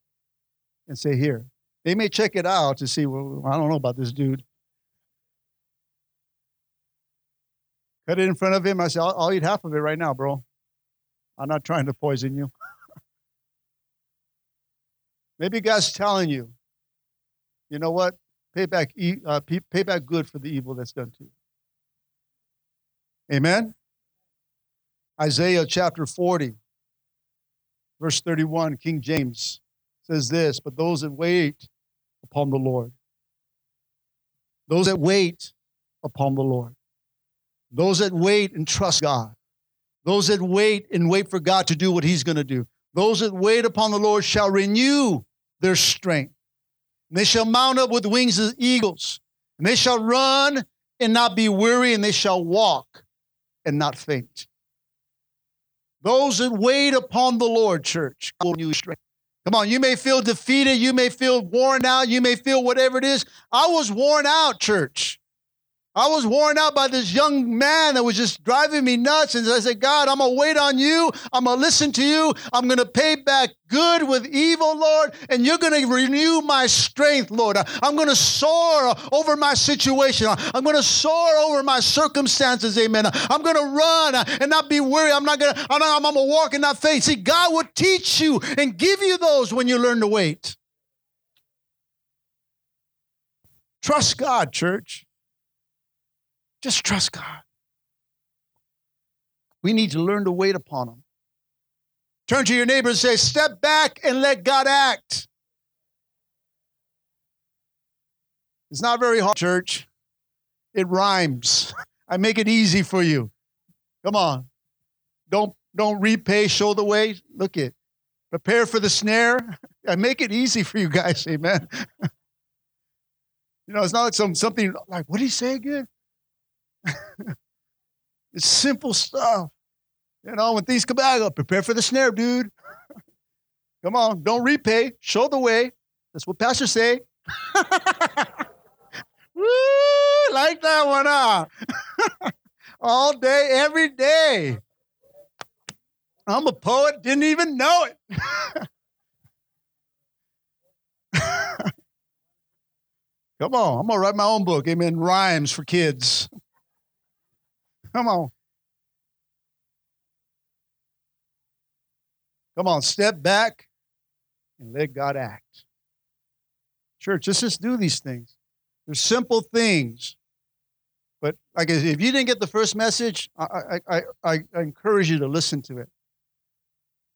and 0.88 0.98
say, 0.98 1.16
here, 1.16 1.44
they 1.84 1.94
may 1.94 2.08
check 2.08 2.34
it 2.34 2.46
out 2.46 2.78
to 2.78 2.86
see, 2.86 3.04
well, 3.04 3.42
I 3.46 3.52
don't 3.52 3.68
know 3.68 3.76
about 3.76 3.96
this 3.96 4.12
dude. 4.12 4.42
Cut 8.08 8.18
it 8.18 8.28
in 8.28 8.34
front 8.34 8.54
of 8.54 8.64
him. 8.64 8.80
I 8.80 8.88
said, 8.88 9.00
I'll, 9.00 9.14
I'll 9.18 9.32
eat 9.32 9.42
half 9.42 9.64
of 9.64 9.74
it 9.74 9.78
right 9.78 9.98
now, 9.98 10.14
bro. 10.14 10.42
I'm 11.38 11.48
not 11.48 11.64
trying 11.64 11.86
to 11.86 11.92
poison 11.92 12.34
you. 12.34 12.50
Maybe 15.38 15.60
God's 15.60 15.92
telling 15.92 16.30
you, 16.30 16.50
you 17.68 17.78
know 17.78 17.90
what? 17.90 18.16
Pay 18.56 18.64
back, 18.64 18.94
uh, 19.26 19.40
pay 19.70 19.82
back 19.82 20.06
good 20.06 20.26
for 20.26 20.38
the 20.38 20.48
evil 20.48 20.74
that's 20.74 20.92
done 20.92 21.10
to 21.10 21.24
you. 21.24 21.30
Amen? 23.30 23.74
Isaiah 25.20 25.66
chapter 25.66 26.06
40, 26.06 26.54
verse 28.00 28.22
31, 28.22 28.78
King 28.78 29.02
James 29.02 29.60
says 30.04 30.30
this 30.30 30.58
But 30.58 30.74
those 30.74 31.02
that 31.02 31.12
wait 31.12 31.68
upon 32.24 32.48
the 32.48 32.56
Lord. 32.56 32.92
Those 34.68 34.86
that 34.86 34.98
wait 34.98 35.52
upon 36.02 36.34
the 36.34 36.42
Lord. 36.42 36.74
Those 37.70 37.98
that 37.98 38.14
wait 38.14 38.54
and 38.54 38.66
trust 38.66 39.02
God. 39.02 39.34
Those 40.06 40.28
that 40.28 40.40
wait 40.40 40.86
and 40.90 41.10
wait 41.10 41.28
for 41.28 41.40
God 41.40 41.66
to 41.66 41.76
do 41.76 41.92
what 41.92 42.04
He's 42.04 42.24
going 42.24 42.36
to 42.36 42.44
do. 42.44 42.66
Those 42.94 43.20
that 43.20 43.34
wait 43.34 43.66
upon 43.66 43.90
the 43.90 43.98
Lord 43.98 44.24
shall 44.24 44.50
renew 44.50 45.24
their 45.60 45.76
strength. 45.76 46.32
And 47.10 47.18
they 47.18 47.24
shall 47.24 47.44
mount 47.44 47.78
up 47.78 47.90
with 47.90 48.06
wings 48.06 48.38
as 48.38 48.54
eagles. 48.58 49.20
And 49.58 49.66
they 49.66 49.76
shall 49.76 50.02
run 50.02 50.64
and 51.00 51.12
not 51.12 51.36
be 51.36 51.48
weary, 51.48 51.94
and 51.94 52.02
they 52.02 52.12
shall 52.12 52.44
walk 52.44 53.04
and 53.64 53.78
not 53.78 53.96
faint. 53.96 54.46
Those 56.02 56.38
that 56.38 56.52
wait 56.52 56.94
upon 56.94 57.38
the 57.38 57.46
Lord, 57.46 57.84
church, 57.84 58.32
will 58.42 58.54
strength. 58.72 59.00
Come 59.44 59.54
on, 59.54 59.68
you 59.68 59.78
may 59.78 59.94
feel 59.94 60.22
defeated. 60.22 60.74
You 60.74 60.92
may 60.92 61.08
feel 61.08 61.40
worn 61.40 61.84
out. 61.84 62.08
You 62.08 62.20
may 62.20 62.34
feel 62.34 62.64
whatever 62.64 62.98
it 62.98 63.04
is. 63.04 63.24
I 63.52 63.68
was 63.68 63.92
worn 63.92 64.26
out, 64.26 64.58
church. 64.58 65.20
I 65.96 66.08
was 66.08 66.26
worn 66.26 66.58
out 66.58 66.74
by 66.74 66.88
this 66.88 67.10
young 67.14 67.56
man 67.56 67.94
that 67.94 68.02
was 68.02 68.16
just 68.16 68.44
driving 68.44 68.84
me 68.84 68.98
nuts. 68.98 69.34
And 69.34 69.48
I 69.48 69.60
said, 69.60 69.80
God, 69.80 70.08
I'm 70.08 70.18
going 70.18 70.32
to 70.32 70.38
wait 70.38 70.58
on 70.58 70.78
you. 70.78 71.10
I'm 71.32 71.44
going 71.44 71.56
to 71.56 71.60
listen 71.60 71.90
to 71.92 72.04
you. 72.04 72.34
I'm 72.52 72.68
going 72.68 72.78
to 72.78 72.84
pay 72.84 73.16
back 73.16 73.48
good 73.68 74.06
with 74.06 74.26
evil, 74.26 74.76
Lord. 74.78 75.14
And 75.30 75.46
you're 75.46 75.56
going 75.56 75.72
to 75.80 75.90
renew 75.90 76.42
my 76.42 76.66
strength, 76.66 77.30
Lord. 77.30 77.56
I'm 77.82 77.96
going 77.96 78.10
to 78.10 78.16
soar 78.16 78.94
over 79.10 79.36
my 79.36 79.54
situation. 79.54 80.26
I'm 80.28 80.64
going 80.64 80.76
to 80.76 80.82
soar 80.82 81.34
over 81.46 81.62
my 81.62 81.80
circumstances. 81.80 82.76
Amen. 82.76 83.06
I'm 83.06 83.40
going 83.42 83.56
to 83.56 83.74
run 83.74 84.16
and 84.42 84.50
not 84.50 84.68
be 84.68 84.80
weary. 84.80 85.12
I'm 85.12 85.24
not 85.24 85.40
going 85.40 85.54
to, 85.54 85.66
I'm, 85.70 85.82
I'm 85.82 86.02
going 86.02 86.14
to 86.14 86.30
walk 86.30 86.52
in 86.52 86.60
that 86.60 86.76
faith. 86.76 87.04
See, 87.04 87.16
God 87.16 87.54
will 87.54 87.68
teach 87.74 88.20
you 88.20 88.38
and 88.58 88.76
give 88.76 89.00
you 89.00 89.16
those 89.16 89.50
when 89.50 89.66
you 89.66 89.78
learn 89.78 90.00
to 90.00 90.06
wait. 90.06 90.58
Trust 93.80 94.18
God, 94.18 94.52
church. 94.52 95.05
Just 96.66 96.84
trust 96.84 97.12
God. 97.12 97.42
We 99.62 99.72
need 99.72 99.92
to 99.92 100.00
learn 100.00 100.24
to 100.24 100.32
wait 100.32 100.56
upon 100.56 100.88
Him. 100.88 101.04
Turn 102.26 102.44
to 102.44 102.52
your 102.56 102.66
neighbor 102.66 102.88
and 102.88 102.98
say, 102.98 103.14
Step 103.14 103.60
back 103.60 104.00
and 104.02 104.20
let 104.20 104.42
God 104.42 104.66
act. 104.66 105.28
It's 108.72 108.82
not 108.82 108.98
very 108.98 109.20
hard, 109.20 109.36
church. 109.36 109.86
It 110.74 110.88
rhymes. 110.88 111.72
I 112.08 112.16
make 112.16 112.36
it 112.36 112.48
easy 112.48 112.82
for 112.82 113.00
you. 113.00 113.30
Come 114.04 114.16
on. 114.16 114.46
Don't 115.30 115.54
don't 115.76 116.00
repay, 116.00 116.48
show 116.48 116.74
the 116.74 116.82
way. 116.82 117.14
Look 117.32 117.56
it. 117.56 117.76
Prepare 118.30 118.66
for 118.66 118.80
the 118.80 118.90
snare. 118.90 119.56
I 119.86 119.94
make 119.94 120.20
it 120.20 120.32
easy 120.32 120.64
for 120.64 120.78
you 120.78 120.88
guys, 120.88 121.24
amen. 121.30 121.68
you 122.02 122.08
know, 123.68 123.84
it's 123.84 123.92
not 123.92 124.02
like 124.02 124.14
some 124.14 124.34
something 124.34 124.74
like 124.88 125.04
what 125.06 125.18
did 125.18 125.26
he 125.26 125.30
say 125.30 125.54
again? 125.54 125.86
it's 128.32 128.46
simple 128.46 128.94
stuff. 128.94 129.50
You 130.24 130.34
know, 130.34 130.54
when 130.54 130.64
things 130.64 130.84
come 130.84 130.96
back, 130.96 131.34
prepare 131.34 131.62
for 131.62 131.74
the 131.74 131.82
snare, 131.82 132.10
dude. 132.10 132.50
come 133.84 133.96
on, 133.96 134.22
don't 134.22 134.42
repay, 134.42 134.92
show 135.00 135.28
the 135.28 135.38
way. 135.38 135.72
That's 136.12 136.26
what 136.26 136.38
pastors 136.38 136.72
say. 136.72 137.00
Woo, 139.34 139.44
like 140.32 140.60
that 140.62 140.86
one, 140.86 141.06
huh? 141.06 141.46
All 142.80 143.16
day, 143.18 143.48
every 143.52 143.90
day. 143.90 144.58
I'm 146.26 146.46
a 146.46 146.52
poet, 146.52 147.02
didn't 147.02 147.24
even 147.24 147.56
know 147.56 147.84
it. 147.84 147.96
Come 153.38 153.54
on, 153.54 153.80
I'm 153.80 153.86
gonna 153.86 154.00
write 154.00 154.16
my 154.16 154.24
own 154.24 154.44
book, 154.44 154.66
amen, 154.66 154.96
rhymes 154.96 155.52
for 155.52 155.62
kids. 155.62 156.28
Come 157.96 158.08
on. 158.08 158.30
Come 162.54 162.68
on, 162.68 162.82
step 162.82 163.22
back 163.22 163.68
and 164.60 164.74
let 164.74 164.92
God 164.92 165.16
act. 165.16 165.64
Church, 167.00 167.26
let's 167.26 167.40
just 167.40 167.62
do 167.62 167.78
these 167.78 168.00
things. 168.00 168.36
They're 168.86 168.94
simple 168.94 169.40
things. 169.40 170.14
But 171.22 171.36
like 171.56 171.70
if 171.70 171.84
you 171.84 172.12
didn't 172.12 172.26
get 172.26 172.38
the 172.38 172.46
first 172.46 172.76
message, 172.76 173.30
I, 173.38 173.80
I, 173.88 174.02
I, 174.22 174.38
I 174.52 174.60
encourage 174.60 175.08
you 175.08 175.18
to 175.20 175.26
listen 175.26 175.62
to 175.62 175.78
it. 175.78 175.88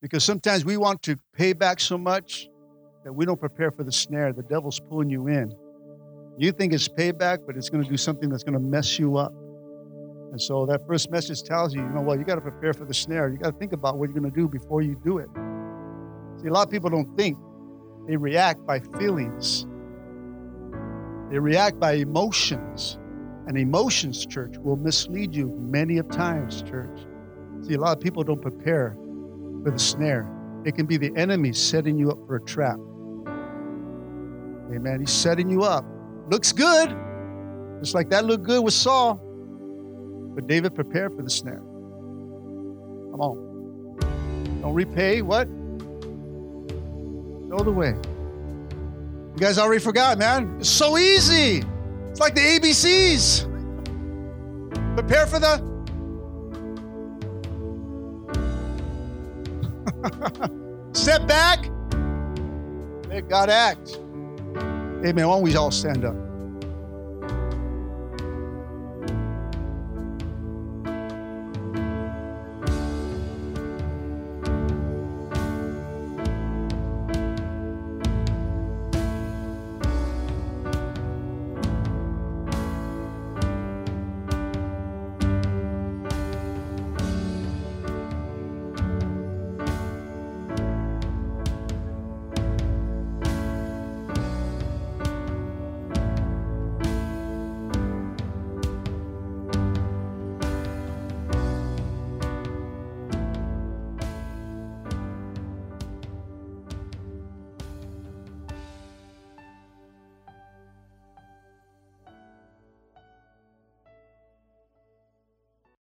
Because 0.00 0.24
sometimes 0.24 0.64
we 0.64 0.78
want 0.78 1.02
to 1.02 1.18
pay 1.34 1.52
back 1.52 1.78
so 1.78 1.98
much 1.98 2.48
that 3.04 3.12
we 3.12 3.26
don't 3.26 3.38
prepare 3.38 3.70
for 3.70 3.84
the 3.84 3.92
snare. 3.92 4.32
The 4.32 4.44
devil's 4.44 4.80
pulling 4.80 5.10
you 5.10 5.26
in. 5.26 5.54
You 6.38 6.52
think 6.52 6.72
it's 6.72 6.88
payback, 6.88 7.40
but 7.46 7.58
it's 7.58 7.68
going 7.68 7.84
to 7.84 7.90
do 7.90 7.98
something 7.98 8.30
that's 8.30 8.44
going 8.44 8.54
to 8.54 8.58
mess 8.58 8.98
you 8.98 9.18
up. 9.18 9.34
And 10.30 10.40
so 10.40 10.64
that 10.66 10.86
first 10.86 11.10
message 11.10 11.42
tells 11.42 11.74
you, 11.74 11.82
you 11.82 11.88
know 11.88 12.02
what, 12.02 12.18
you 12.18 12.24
got 12.24 12.36
to 12.36 12.40
prepare 12.40 12.72
for 12.72 12.84
the 12.84 12.94
snare. 12.94 13.28
You 13.28 13.38
got 13.38 13.52
to 13.52 13.58
think 13.58 13.72
about 13.72 13.98
what 13.98 14.08
you're 14.08 14.18
going 14.18 14.30
to 14.32 14.36
do 14.36 14.48
before 14.48 14.80
you 14.80 14.94
do 15.04 15.18
it. 15.18 15.28
See, 16.40 16.48
a 16.48 16.52
lot 16.52 16.66
of 16.66 16.70
people 16.70 16.88
don't 16.88 17.16
think, 17.16 17.36
they 18.06 18.16
react 18.16 18.64
by 18.66 18.80
feelings. 18.80 19.66
They 21.30 21.38
react 21.38 21.78
by 21.78 21.94
emotions. 21.94 22.98
And 23.46 23.58
emotions, 23.58 24.24
church, 24.26 24.56
will 24.58 24.76
mislead 24.76 25.34
you 25.34 25.48
many 25.58 25.98
of 25.98 26.08
times, 26.10 26.62
church. 26.62 27.06
See, 27.62 27.74
a 27.74 27.80
lot 27.80 27.96
of 27.96 28.02
people 28.02 28.22
don't 28.22 28.40
prepare 28.40 28.96
for 29.64 29.70
the 29.70 29.78
snare. 29.78 30.30
It 30.64 30.76
can 30.76 30.86
be 30.86 30.96
the 30.96 31.10
enemy 31.16 31.52
setting 31.52 31.98
you 31.98 32.10
up 32.10 32.18
for 32.26 32.36
a 32.36 32.40
trap. 32.40 32.78
Amen. 34.74 35.00
He's 35.00 35.10
setting 35.10 35.50
you 35.50 35.62
up. 35.62 35.84
Looks 36.30 36.52
good. 36.52 36.96
Just 37.80 37.94
like 37.94 38.10
that 38.10 38.24
looked 38.24 38.44
good 38.44 38.62
with 38.62 38.74
Saul. 38.74 39.20
But 40.40 40.46
David 40.46 40.74
prepared 40.74 41.14
for 41.14 41.20
the 41.20 41.28
snare. 41.28 41.60
Come 43.10 43.20
on. 43.20 43.98
Don't 44.62 44.72
repay 44.72 45.20
what? 45.20 45.46
Show 47.50 47.62
the 47.62 47.70
way. 47.70 47.90
You 47.90 49.38
guys 49.38 49.58
already 49.58 49.84
forgot, 49.84 50.16
man. 50.16 50.56
It's 50.58 50.70
so 50.70 50.96
easy. 50.96 51.62
It's 52.08 52.20
like 52.20 52.34
the 52.34 52.40
ABCs. 52.40 53.44
Prepare 54.94 55.26
for 55.26 55.40
the. 55.40 55.60
Step 60.98 61.28
back. 61.28 61.68
Let 63.10 63.28
God 63.28 63.50
act. 63.50 63.98
Amen. 65.04 65.28
Why 65.28 65.34
don't 65.34 65.42
we 65.42 65.54
all 65.56 65.70
stand 65.70 66.06
up? 66.06 66.29